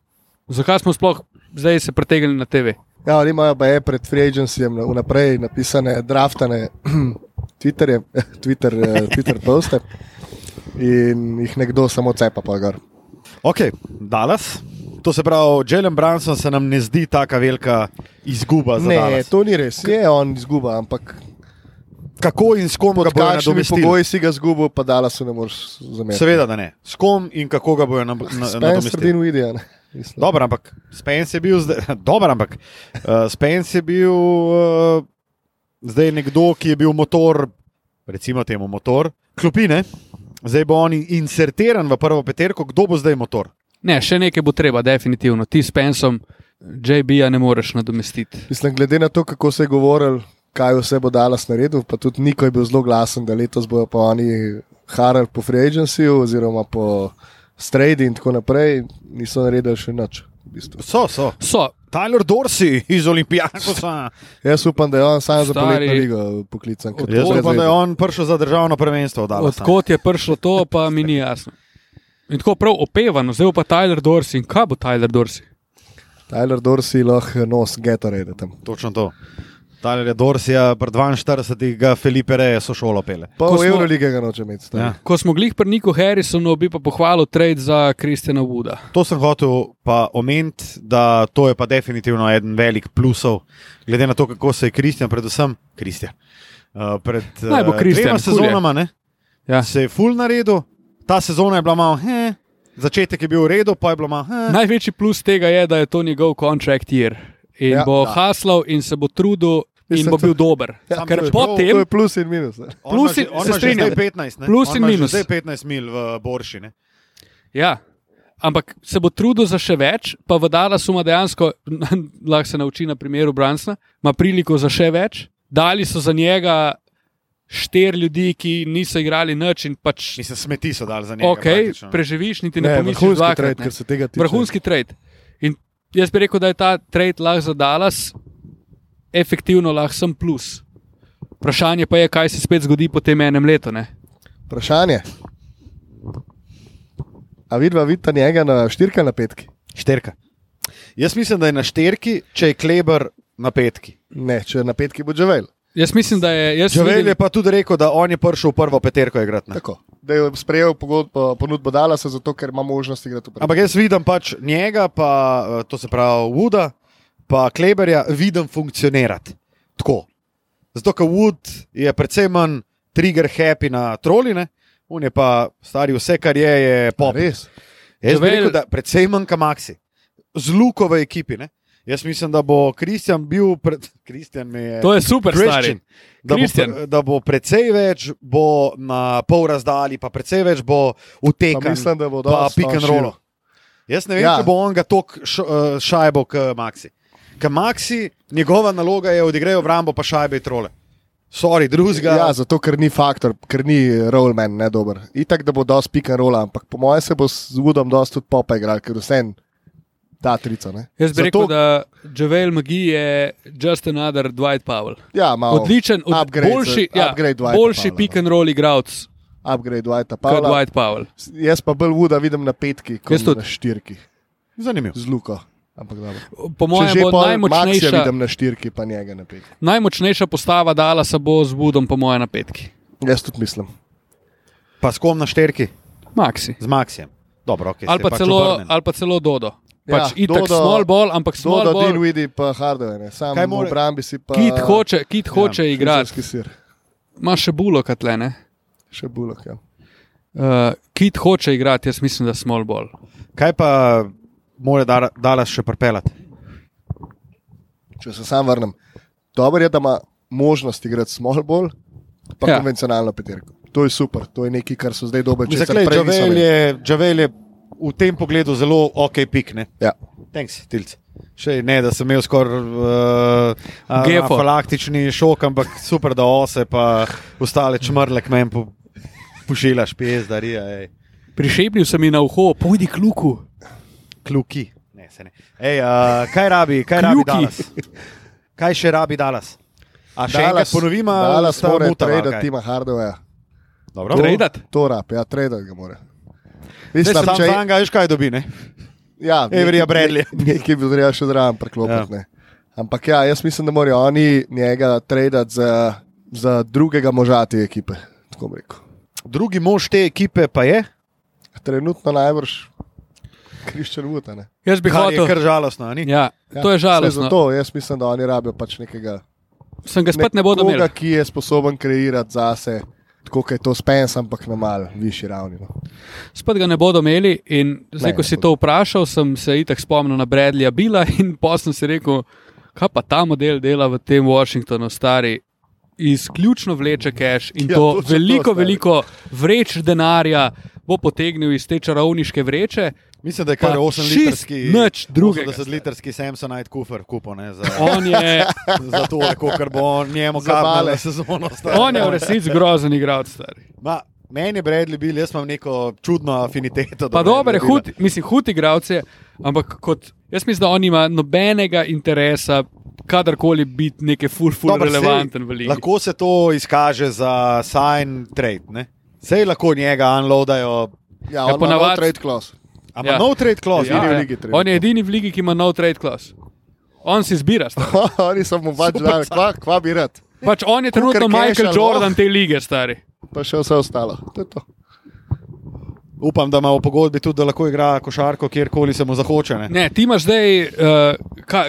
[0.51, 1.23] Zakaj smo sploh
[1.55, 2.73] zdaj se pretegnili na TV?
[3.07, 6.69] Ja, oni imajo pa je pred free agencyjem na- vnaprej napisane, draftane
[7.61, 8.01] Twitterje,
[8.43, 9.81] Twitter, eh, Twitter poste
[10.77, 12.77] in jih nekdo samo cepa pa gor.
[13.43, 13.57] Ok,
[14.01, 14.59] Dallas.
[15.03, 17.89] To se pravi, Jalen Branson se nam ne zdi tako velika
[18.25, 19.29] izguba za Ne, Dallas.
[19.29, 21.15] to ni res, je on izguba, ampak
[22.21, 23.83] Kako in s kom ga bojo nadomestili?
[23.83, 26.19] pogoji si ga izgubil, pa dala se ne moreš zameriti.
[26.19, 26.73] Seveda, da ne.
[26.85, 29.07] S kom in kako ga bojo na- na- nadomestili?
[29.07, 29.61] Dinwiddie, ne.
[29.93, 30.21] Mislim.
[30.21, 31.77] Dobro, ampak Spence je bil zdaj.
[32.31, 32.59] Ampak
[32.95, 35.05] uh, Spence je bil uh,
[35.83, 37.49] zdaj nekdo, ki je bil motor,
[38.07, 39.83] recimo temu motor, klopine.
[40.43, 43.49] Zdaj bo on insertiran v prvo peterko, kdo bo zdaj motor?
[43.83, 45.45] Ne, še nekaj bo treba, definitivno.
[45.45, 46.21] Ti s Pensom,
[46.61, 48.39] JB-ja ne moreš nadomestiti.
[48.49, 50.21] Mislim, glede na to, kako se je govoril,
[50.53, 53.87] kaj vse bo Dallas naredil, pa tudi Niko je bil zelo glasen, da letos bojo
[53.87, 57.11] pa oni harali po free agencyju oziroma po
[57.57, 60.25] stradi in tako naprej, niso naredili še nič.
[60.41, 60.83] V bistvu.
[60.83, 61.33] So, so.
[61.39, 64.11] So, Tyler Dorsey iz Olimpijakosa.
[64.49, 66.95] Jaz upam, da je on sam za poletno ligo poklican.
[67.09, 69.29] Jaz upam, da je on prišel za državno prvenstvo.
[69.31, 71.53] odkot je prišlo to, pa mi ni jasno.
[72.31, 74.39] In tako prav opevano, zdaj pa Tyler Dorsey.
[74.39, 75.43] In kaj bo Tyler Dorsey?
[76.31, 78.53] Tyler Dorsey lahko nos Gatorade tam.
[78.65, 79.11] Točno to.
[79.81, 83.27] Tyler Dorsey, pred 42, ga Felipe Reje so šolo pele.
[83.39, 84.69] Pa Ko v Eurolige ga noče imeti.
[84.77, 84.93] Ja.
[85.03, 88.77] Ko smo glih pri Niku Harrisonu, bi pa pohvalil trade za Kristjana Wooda.
[88.93, 93.41] To sem hotel pa omeniti, da to je pa definitivno eden velik plusov,
[93.87, 96.13] glede na to, kako se je Kristjan, predvsem Kristjan,
[96.75, 98.21] uh, pred bo uh, Kristjan, dvema je.
[98.21, 98.89] sezonama, ne,
[99.49, 99.63] Ja.
[99.63, 100.61] se je full naredil,
[101.07, 102.35] ta sezona je bila malo, he,
[102.77, 104.53] začetek je bil v redu, pa je bilo malo, he.
[104.53, 107.17] Največji plus tega je, da je to njegov contract year.
[107.59, 108.13] In Ja, ja, bo da.
[108.13, 109.63] haslal in se bo trudil.
[109.91, 110.77] In bo bil dober.
[110.89, 112.59] Ja, Ker je- potem, To je plus in minus.
[112.59, 112.67] ne.
[112.83, 113.87] On plus in- on se že strinjam.
[113.87, 114.47] zdaj 15, ne?
[114.47, 115.11] Plus On in minus.
[115.11, 116.61] Zdaj 15 mil v Borši.
[116.61, 116.73] Ne?
[117.53, 117.79] ja,
[118.39, 121.53] ampak se bo trudil za še več, pa v Dallasu ima dejansko,
[122.25, 125.27] lahko se nauči na primeru Bransona, ima priliko za še več.
[125.51, 126.73] Dali so za njega
[127.49, 130.19] štir ljudi, ki niso igrali nič in pač.
[130.19, 131.27] Mislim, smeti so dali za njega.
[131.29, 131.91] Ok, praktično.
[131.91, 134.21] preživiš, niti ne, Ne, pomisliš vrhunski trade, kar se tega tiče.
[134.21, 134.95] Vrhunski trade.
[135.41, 135.55] In
[135.93, 138.15] jaz bi rekel, da je ta trade lahko za Dallas,
[139.13, 140.63] efektivno lahko sem plus.
[141.33, 143.73] Vprašanje pa je, kaj se spet zgodi po tem enem letu.
[143.73, 143.87] Ne?
[144.47, 145.01] Vprašanje.
[147.49, 149.47] A vidva vidita njega na štirka na petki?
[149.75, 150.13] Šterka.
[150.97, 153.09] Jaz mislim, da je na šterki, če je Kleber
[153.39, 153.97] na petki.
[154.11, 155.47] Ne, če na petki bo Džavel.
[155.75, 156.59] Jaz mislim, da je.
[156.59, 159.51] jaz Žavel vidim- je pa tudi rekel, da on je prišel v prvo peterko igrati.
[159.51, 159.55] ne.
[159.55, 159.79] Tako.
[160.03, 163.43] Da je sprejel pogodbo, ponudbo Dalasa, zato ker ima možnost igrati v prvi.
[163.43, 165.11] Ampak jaz vidim pač njega, pa
[165.51, 166.71] eh, to se pravi Wooda,
[167.31, 169.37] pa Kleberja, vidim funkcionirati
[169.79, 170.03] tako.
[170.75, 172.59] Zato, ker Wood je predvsem manj
[172.95, 174.49] trigger happy na troline,
[174.91, 177.15] on je pa stari vse, kar je, je pop.
[177.17, 177.47] Res.
[178.03, 179.75] Jaz bi rekel, da predvsem manj kamaksi,
[180.35, 181.39] z luko v ekipi.
[181.39, 181.49] Ne?
[181.89, 183.87] Jaz mislim, da bo Kristjan bil pred.
[184.07, 184.81] Kristjan je.
[184.85, 185.35] To je super.
[185.35, 185.81] Christian.
[186.23, 186.73] Da bo, Kristjan.
[186.75, 191.73] pre- da bo precej več bo na pol razdalji, pa precej več bo Pa utekan,
[191.73, 193.13] mislim, da bo pa dosti pick and roll.
[193.89, 194.37] Jaz ne vem, Ja.
[194.39, 196.91] če bo on ga tok uh, šajbo k Maxi.
[197.41, 200.69] Ker Maxi, njegova naloga je odigrati obrambo, pa šajbe in trole.
[201.31, 202.11] Sorry, drugega.
[202.19, 204.99] Ja, zato ker ni faktor, ker ni rollman, ne dober.
[205.15, 208.27] Itak, da bo dosti pika rola, ampak po mojem se bo z Woodom dosti tudi
[208.29, 209.21] popa igral, ker vse
[210.21, 210.73] ta trica.
[210.75, 210.89] Ne?
[210.99, 211.83] Jaz bi Zato- rekel, da
[212.17, 213.33] Javel McGee je
[213.63, 214.99] just another Dwight Powell.
[215.15, 218.49] Ja, malo Odličen, od, upgrade za- boljši, ja, upgrade Dwighta boljši Powella, pick and roll
[218.49, 219.07] igralec
[219.45, 220.49] upgrade Dwighta Pavla.
[220.51, 221.07] Dwight Powell.
[221.33, 223.97] Jaz pa bolj Wooda vidim na petki, kot na štirki,
[224.59, 224.93] Zanimivo.
[224.99, 225.39] z Luko.
[225.81, 226.21] Ampak dobro.
[226.53, 229.49] Po mojem bo najmočnejša, vidim na štirki, pa njega na petki.
[229.61, 232.69] najmočnejša postava dala se bo z Budom, po mojem, na petki.
[233.01, 233.67] Jaz tudi mislim.
[234.81, 235.67] Pa s kom na šterki?
[236.13, 236.55] Maxi.
[236.59, 237.09] Z Maxijem.
[237.47, 239.51] Dobro, okay, Ali pa, celo, ali pa celo Dodo.
[239.87, 241.89] Pač Ja, itak Dodo- small ball, ampak small Small ball.
[241.89, 243.11] Dinwiddie pa Hardaway, ne.
[243.11, 244.35] sam Kaj v more- obrambi si pa.
[244.35, 246.45] Kit hoče, kit hoče Ja, igrati.
[247.17, 248.31] Ima še bulo, kot le ne.
[248.91, 249.57] Še bulok, ja.
[250.33, 252.87] Uh, kit hoče igrati, jaz mislim, da small ball.
[253.35, 254.05] Kaj pa
[254.61, 254.85] mora
[255.17, 256.13] Dallas še pripeljati?
[258.01, 258.73] Če se sam vrnem.
[259.37, 259.99] Dobro je, da ima
[260.31, 261.71] možnost igrati small ball,
[262.39, 262.57] pa Ja.
[262.61, 263.53] konvencionalno peterko.
[263.73, 267.29] To je super, to je nekaj, kar so zdaj Zaklej, Javel je, Javel je
[267.81, 269.55] v tem pogledu zelo ok pik.
[269.55, 269.67] Ne?
[269.81, 269.93] Ja.
[270.33, 270.97] Thanks, Tilc.
[271.37, 273.69] Še ne, da sem imel skoraj uh,
[274.07, 274.35] Gefo.
[274.35, 277.07] afalaktični šok, ampak super, da ose pa
[277.41, 278.67] ostale čmrle k meni po,
[279.49, 280.65] pošiljaš, pezdarija,
[281.37, 283.39] Prišepnil sem jim na uho, pojdi k luku.
[284.31, 284.69] Kluki.
[284.95, 285.33] Ne, se ne.
[285.59, 287.31] Ej, uh, kaj rabi, kaj rabi Kljuki.
[287.31, 287.61] Dallas?
[288.61, 289.55] Kaj še rabi Dallas?
[290.15, 292.45] A še enkrat Dallas, ponovimo, Dallas sta mora mutava, ali tradati kaj?
[292.47, 293.15] Tima Hardawaya.
[293.95, 294.19] Dobro.
[294.21, 294.61] Tradat?
[294.71, 295.97] To rab, ja, tradati ga mora.
[296.91, 298.43] Zdaj Mislim, sam če za njega, veš kaj dobi, ne?
[299.21, 300.29] ja, nekaj- Bradleyja.
[300.33, 302.21] Nekaj bi treba še zraven preklopiti.
[302.21, 302.25] Ja.
[302.81, 305.71] Ampak ja, jaz mislim, da morajo oni njega tradati za,
[306.33, 307.99] za drugega moža te ekipe.
[309.25, 310.85] Drugi mož te ekipe pa je,
[311.63, 312.70] Trenutno najbrž
[313.65, 314.35] Kriščan Vuta.
[314.35, 314.49] Ne?
[314.65, 315.27] Jaz bi kar je hotel.
[315.27, 315.95] kar žalostno.
[315.95, 316.05] ni?
[316.07, 317.23] Ja, to je žalostno.
[317.23, 319.21] Zato jaz mislim, da oni rabijo pač nekega.
[319.85, 320.95] Sem ga spet ne bodo nekoga, imeli.
[320.95, 322.81] ki je sposoben kreirati zase,
[323.25, 325.57] tako kot je to Spence, ampak na mal višji ravni.
[325.57, 325.81] No.
[326.33, 327.39] Spet ga ne bodo imeli.
[327.49, 328.43] In zdaj, Ne, ko ne si bodo.
[328.43, 332.23] to vprašal, sem se itak spomnil na Bradleya Bila in potem si rekel,
[332.75, 335.41] kaj pa ta model dela v tem Washingtonu, stari.
[335.99, 338.57] Izključno vleče cash in Ja, to to, veliko, stari.
[338.57, 339.03] veliko
[339.33, 340.51] vreč denarja
[340.87, 342.93] bo potegnil iz te čarovniške vreče.
[343.23, 345.53] Mislim, da je kar Pa 8 čist litrski, nič drugega.
[345.53, 348.45] 80 litrski Samsonite kufer kupo, ne, za, On je,
[348.93, 349.19] za to,
[349.59, 350.99] kar bo on njemu bale.
[350.99, 351.51] sezono.
[351.79, 353.29] on je v resnici grozen igralec.
[353.29, 353.63] stari.
[353.83, 354.01] Ma,
[354.31, 357.09] meni je Bradley bil, jaz imam neko čudno afiniteto.
[357.09, 359.03] do Pa dobro, je hud, mislim, hud igralec je,
[359.45, 362.65] ampak kot, jaz mislim, da on ima nobenega interesa,
[363.07, 365.69] kadarkoli biti neki full, full Dobro, relevanten sej, v ligi.
[365.69, 368.65] Lahko se to izkaže za sign trade.
[368.69, 368.87] Ne?
[369.23, 370.89] Sej lahko njega unloadajo.
[371.31, 372.60] Ja, Ja, on ponavadi- ima no trade clause.
[372.95, 373.13] Ampak Ja.
[373.13, 373.19] ja.
[373.19, 373.91] no trade clause.
[373.91, 374.03] Ja, Ja.
[374.05, 374.59] edini v ligi trenutno.
[374.59, 376.35] On je edini v ligi, ki ima no trade clause.
[377.05, 377.69] On si zbira.
[378.31, 380.21] Oni so mu pač dali, kva, kva bi rad.
[380.45, 382.97] Pač on je trenutno cash Michael ali Jordan te lige, stari.
[383.35, 384.17] Pa še vse ostalo.
[384.35, 384.61] To je to.
[386.21, 389.55] Upam, da ima v pogodbi tudi, da lahko igra košarko, kjerkoli se mu zahoče.
[389.59, 389.69] Ne?
[389.69, 391.63] Ne, ti imaš zdaj, uh, ka,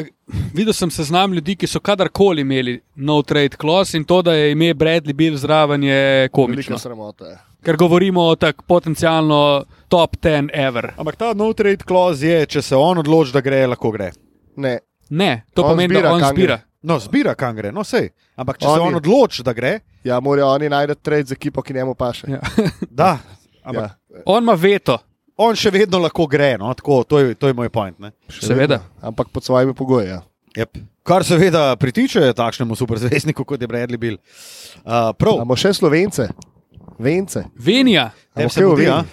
[0.53, 4.51] videl sem seznam ljudi, ki so kadarkoli imeli no trade clause in to, da je
[4.51, 6.75] ime Bradley Bill zraven, je komično.
[6.75, 7.37] Velika sramota je.
[7.61, 10.93] Ker govorimo o tak potencialno top 10 ever.
[10.97, 14.11] Ampak ta no trade clause je, če se on odloči, da gre, lahko gre.
[14.57, 14.79] Ne,
[15.11, 16.55] Ne, to On pomeni, zbira, da on zbira.
[16.55, 16.65] gre.
[16.83, 18.09] No, zbira, kam gre, no sej.
[18.39, 21.61] Ampak če On se on odloči, da gre, ja, morajo oni najti trade z ekipo,
[21.61, 22.31] ki njemu paše.
[22.31, 22.39] Ja.
[23.01, 23.17] da.
[23.63, 24.21] Ampak Ja.
[24.25, 24.97] On ima veto.
[25.37, 26.57] on še vedno lahko gre.
[26.57, 26.73] No?
[26.73, 27.99] Tako, to, je, to je moj point.
[27.99, 28.11] Ne?
[28.29, 28.79] Seveda.
[28.79, 30.07] vedno, Ampak pod svojimi pogoji.
[30.07, 30.21] Ja.
[30.55, 30.79] Yep.
[31.03, 34.17] Kar seveda pritiče takšnemu superzvezdniku, kot je Bradley Bill.
[34.85, 36.27] Uh, prav, Imamo še slovence,
[36.99, 37.43] vence.
[37.55, 38.89] Venija, tebi Ampak se mudi, ovedi?
[38.89, 39.03] a?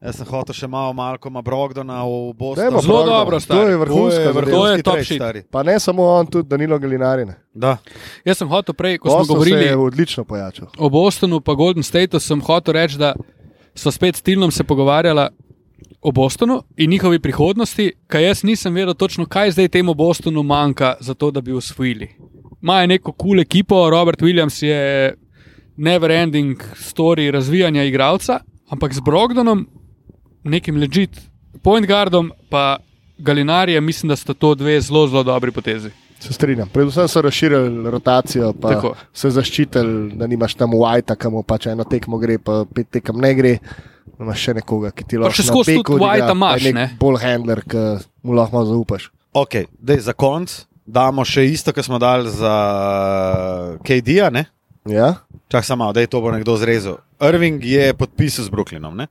[0.00, 2.70] Jaz sem hotel še malo Malkoma Brogdona v Bostonu.
[2.70, 3.12] Dajmo Zelo Brogdon.
[3.12, 3.58] dobro, To stari.
[3.60, 3.84] je To je zadeva.
[4.24, 5.16] To je vrhunski top shit.
[5.16, 5.42] stari.
[5.44, 7.34] Pa ne samo on, tudi Danilo Galinarine.
[7.54, 7.76] Da.
[8.24, 10.68] jaz sem hotel prej, ko smo Boston se govorili je odlično pojačal.
[10.78, 13.12] o Bostonu, pa Golden Stateu, sem hotel reči, da
[13.74, 15.28] so spet s Tilnom se pogovarjala
[16.00, 20.94] o Bostonu in njihovi prihodnosti, kaj jaz nisem vedel točno, kaj zdaj temu Bostonu manjka,
[21.00, 22.08] za to, da bi usvojili.
[22.62, 25.14] Imajo neko kul cool ekipo, Robert Williams je
[25.76, 29.66] never ending story razvijanja igralca, ampak z Brogdonom,
[30.44, 31.20] nekim legit
[31.62, 32.76] point guardom, pa
[33.18, 35.90] Galinarijem, mislim, da sta to dve zelo, zelo dobri potezi.
[36.20, 36.68] Se strinjam.
[36.68, 38.94] Predvsem so razširili rotacijo, pa Tako.
[39.12, 43.34] se zaščitili, da nimaš tam Whitea, mu pač eno tekmo gre, pa pet tekem ne
[43.34, 43.58] gre.
[44.18, 46.88] Da Imaš še nekoga, ki ti lahko še skozi odigra, Whitea imaš, ne?
[47.00, 47.84] Bolj handler, ki
[48.22, 49.08] mu lahko zaupaš.
[49.32, 50.52] Ok, dej, za konc
[50.90, 52.54] damo še isto, kar smo dali za
[53.86, 54.30] KD-ja.
[54.84, 55.14] Ja?
[55.48, 56.96] Čak samo, da je to bo nekdo zrezal.
[57.20, 59.06] Irving je podpisal z Brooklynom, ne?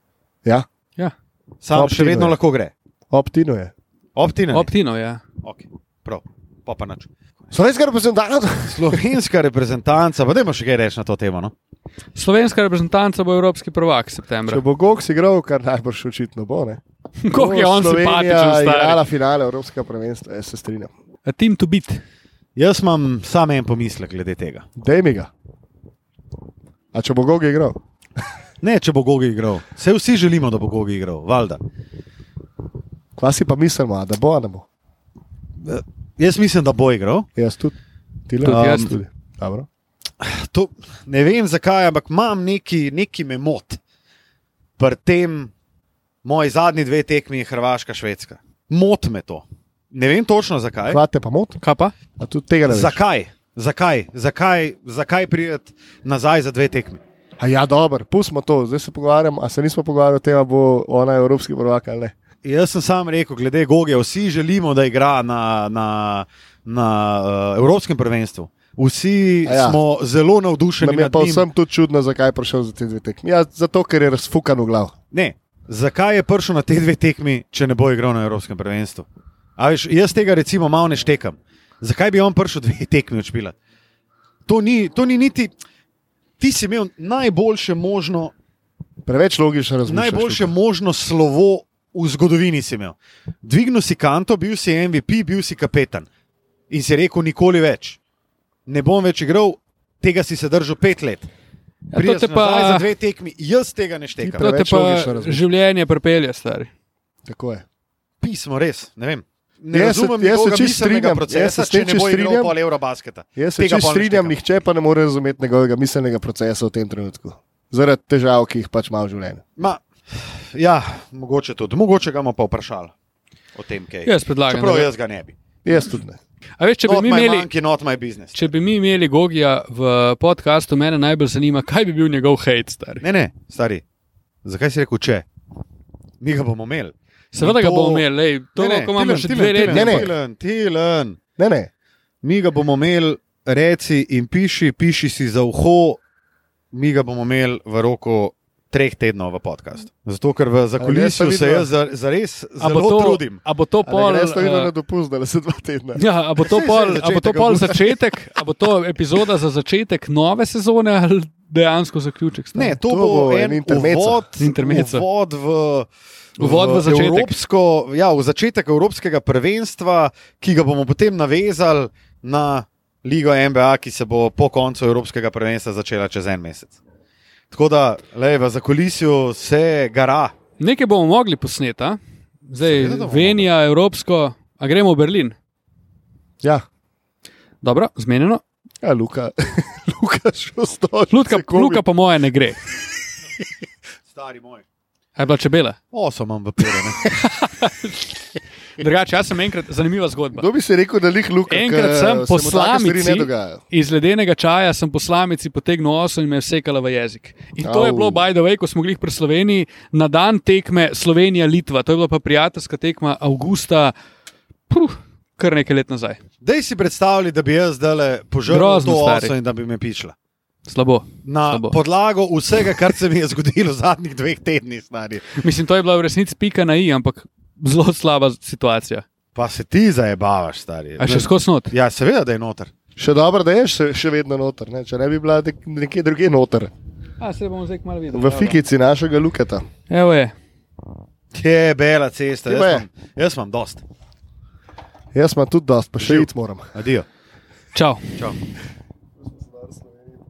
[0.46, 0.64] Ja,
[0.98, 1.12] Ja,
[1.60, 2.30] Sam Optino še vedno je.
[2.30, 2.72] lahko gre.
[3.10, 3.72] optino je.
[4.16, 4.58] Optina.
[4.58, 5.20] Optino, ja.
[5.44, 5.70] Okay.
[6.04, 6.22] Prav,
[6.66, 7.08] pa pa nič.
[7.50, 8.50] Slovenska reprezentanca.
[8.70, 11.42] Slovenska reprezentanca, pa dajmo še kaj reči na to temo.
[11.42, 11.50] No?
[12.14, 14.54] Slovenska reprezentanca bo evropski prvak septembra.
[14.54, 16.66] Če bo Gogs igral, kar najbrž očitno bo.
[16.66, 16.78] ne.
[17.24, 19.10] Kako je on Slovenija simpatičen, igrala stari.
[19.10, 20.92] finale Evropskega prvenstva, jaz se strinjam.
[21.26, 21.90] A team to beat.
[22.56, 24.68] Jaz imam samo en pomislek glede tega.
[24.76, 25.32] Dej mi ga.
[26.94, 27.74] A če bo Gog igral?
[28.66, 29.62] Ne, če bo Gogi igral.
[29.78, 31.56] Vse vsi želimo, da bo Gogi igral, valjda.
[33.16, 34.66] Kva si pa mislimo, a da bo, a ne bo?
[36.20, 37.24] Jaz mislim, da bo igral.
[37.40, 37.80] Jaz tudi.
[38.30, 38.84] Tudi jaz.
[38.90, 39.06] tudi.
[39.40, 39.66] Dobro.
[40.52, 40.68] To,
[41.08, 43.78] ne vem zakaj, ampak imam neki, neki me mot.
[44.80, 45.40] Pri tem
[46.24, 48.38] moji zadnji dve tekmi je Hrvaška, Švedska.
[48.70, 49.40] Mot me to.
[49.90, 50.92] Ne vem točno zakaj.
[50.92, 51.60] Kva te pa moti?
[51.64, 51.92] Kaj pa?
[52.20, 52.84] A tudi tega ne veš?
[52.84, 53.26] Zakaj?
[53.60, 57.00] Zakaj, zakaj, zakaj priti nazaj za dve tekmi?
[57.40, 60.46] A ja, dobro, pustimo to, zdaj se pogovarjamo, a se nismo pogovarjali o tem, ali
[60.46, 62.16] bo ona evropski prvak ali ne.
[62.44, 66.26] Jaz sem sam rekel, glede Goge, vsi želimo, da igra na, na,
[66.66, 66.88] na
[67.24, 68.48] uh, Evropskem prvenstvu.
[68.78, 69.70] Vsi A ja.
[69.70, 70.92] smo zelo navdušeni.
[70.92, 73.30] Nam je pa vsem tudi čudno, zakaj je prišel za te dve tekmi.
[73.30, 74.90] Ja, zato, ker je razfukan v glav.
[75.12, 75.34] Ne,
[75.68, 79.06] zakaj je prišel na te dve tekmi, če ne bo igral na Evropskem prvenstvu?
[79.56, 81.36] A Veš, jaz tega recimo malo ne štekam.
[81.82, 83.58] Zakaj bi on prišel dve tekmi odšpilati?
[84.46, 85.50] To ni, to ni niti.
[86.38, 88.32] Ti si imel najboljše možno,
[89.06, 90.12] Preveč logično razmišljaš.
[90.12, 90.54] najboljše tukaj.
[90.56, 91.64] možno slovo
[91.94, 92.62] v zgodovini.
[92.62, 92.94] Si imel.
[93.42, 96.06] Dvignil si kanto, bil si MVP, bil si kapetan.
[96.70, 98.00] In si rekel, nikoli več.
[98.66, 99.56] Ne bom več igral,
[100.00, 101.20] tega si se držal pet let.
[101.82, 104.38] Ja, to te pa, nazaj za dve tekmi, jaz tega ne štekam.
[104.38, 105.36] To te pa logično razmišljaš.
[105.36, 106.68] življenje prepelje, stari.
[107.26, 107.66] Tako je.
[108.20, 108.92] pismo, res.
[108.96, 109.24] Ne, vem.
[109.62, 112.44] Ne Jaz razumem jaz se miselnega strinjam, procesa, se če ne bo strinjam.
[112.44, 113.24] pol Eurobasketa.
[113.36, 117.32] Jaz se ne strinjam, nihče pa ne more razumeti njegovega miselnega procesa v tem trenutku.
[117.72, 119.44] Zaradi težav, ki jih pač ima v življenju.
[119.56, 119.78] Ma,
[120.54, 120.82] ja,
[121.12, 121.76] mogoče tudi.
[121.76, 122.90] Mogoče ga bomo pa vprašali
[123.58, 124.62] o tem, kaj Jaz predlagam.
[124.62, 125.36] Čeprav jaz ga ne bi.
[125.66, 126.18] Jaz tudi ne.
[126.58, 127.38] A veš, če bi Not mi my imeli.
[127.38, 128.34] monkey.
[128.34, 132.72] Če bi mi imeli Gogija v podkastu, mene najbolj zanima, kaj bi bil njegov hate,
[132.72, 133.04] stari.
[133.04, 133.82] Ne, ne, stari.
[134.44, 135.24] Zakaj si rekel, če?
[136.20, 136.94] Mi ga bomo imeli.
[137.32, 139.74] Seveda ga bomo imeli, to Ne, ne, lahko imamo Tilen, še dve leti.
[139.74, 139.98] Ne, ne.
[140.00, 141.08] Tilen, Tilen.
[141.38, 141.64] Ne, ne.
[142.22, 143.16] Mi ga bomo imeli,
[143.46, 145.96] reci in piši, piši si za uho,
[146.72, 148.32] mi ga bomo imeli v roku
[148.70, 149.90] treh tednov v podkastu.
[150.06, 153.40] Zato, ker v zakulisju se jaz za- zares A bo zelo to, trudim.
[153.42, 154.14] a bo to pol.
[154.14, 155.98] Jaz sem videl eh, na dopust, da se dva tedna.
[155.98, 159.50] Ja, a bo to pol, a bo to pol začetek, a bo to epizoda za
[159.50, 162.48] začetek nove sezone ali dejansko zaključek?
[162.48, 162.62] stari?
[162.62, 164.00] Ne, to, To bo, bo en intermezzo.
[164.00, 164.98] uvod, Intermezzo.
[164.98, 165.46] uvod v.
[166.40, 167.08] Uvod v začetek.
[167.10, 167.60] Evropsko,
[167.94, 170.08] ja, v začetek Evropskega prvenstva,
[170.40, 171.90] ki ga bomo potem navezali
[172.22, 172.64] na
[173.04, 176.72] Ligo NBA, ki se bo po koncu Evropskega prvenstva začela čez en mesec.
[177.50, 177.84] Tako da,
[178.14, 180.30] lej, v zakulisju se gara.
[180.60, 181.98] Nekaj bomo mogli posneti, a?
[182.42, 185.30] zdaj Venija, Evropsko, a gremo v Berlin.
[186.40, 186.62] Ja,
[187.60, 188.40] Dobro, zmenjeno.
[188.80, 189.32] ja Luka,
[190.10, 191.14] Luka šostoč.
[191.14, 192.54] Luka, Luka pa moje ne gre.
[194.12, 194.62] Stari moj.
[195.14, 195.74] A je bila čebela?
[195.92, 196.72] Oso imam v piru.
[198.84, 200.42] Drugače, jaz sem enkrat, zanimiva zgodba.
[200.42, 201.56] Kdo bi si rekel, da lih Luka?
[201.56, 203.18] Enkrat ker sem po slamici
[203.70, 207.34] iz ledenega čaja sem po slamici potegnil oso in me je vsekala v jezik.
[207.58, 207.98] In to je Au.
[207.98, 211.84] bilo, by the way, ko smo bili pri Sloveniji, na dan tekme Slovenija-Litva.
[211.84, 213.92] To je bila pa prijateljska tekma avgusta,
[214.72, 214.96] puh,
[215.40, 216.18] kar nekaj let nazaj.
[216.40, 220.14] Dej si predstavljati, da bi jaz zdaj požrl to oso in da bi me pičila.
[220.64, 221.00] Slabo.
[221.26, 221.72] Na Slabo.
[221.72, 225.20] podlago vsega, kar se mi je zgodilo v zadnjih dveh tednih, stari.
[225.44, 227.24] Mislim, to je bila v resnici pika na i, ampak
[227.64, 229.02] zelo slaba situacija.
[229.34, 230.98] Pa se ti zajebavaš, stari.
[231.00, 231.72] A še skozi not?
[231.74, 232.70] Ja, seveda, da je noter.
[232.92, 234.84] Še dobro, da je še, še vedno noter, ne?
[234.84, 236.68] če ne bi bila nek- nekje drugje noter,
[237.20, 238.20] A, se bomo zdaj malo videli.
[238.20, 239.62] v fikici našega Lukata.
[239.90, 240.28] Evo je.
[241.36, 243.82] Je bela cesta, jaz imam, jaz imam dost.
[245.16, 246.22] Jaz imam tudi dost, pa še Živ.
[246.28, 246.60] iti moram.
[246.74, 247.04] Adijo.
[247.74, 247.96] Čau.
[248.20, 248.34] Čau.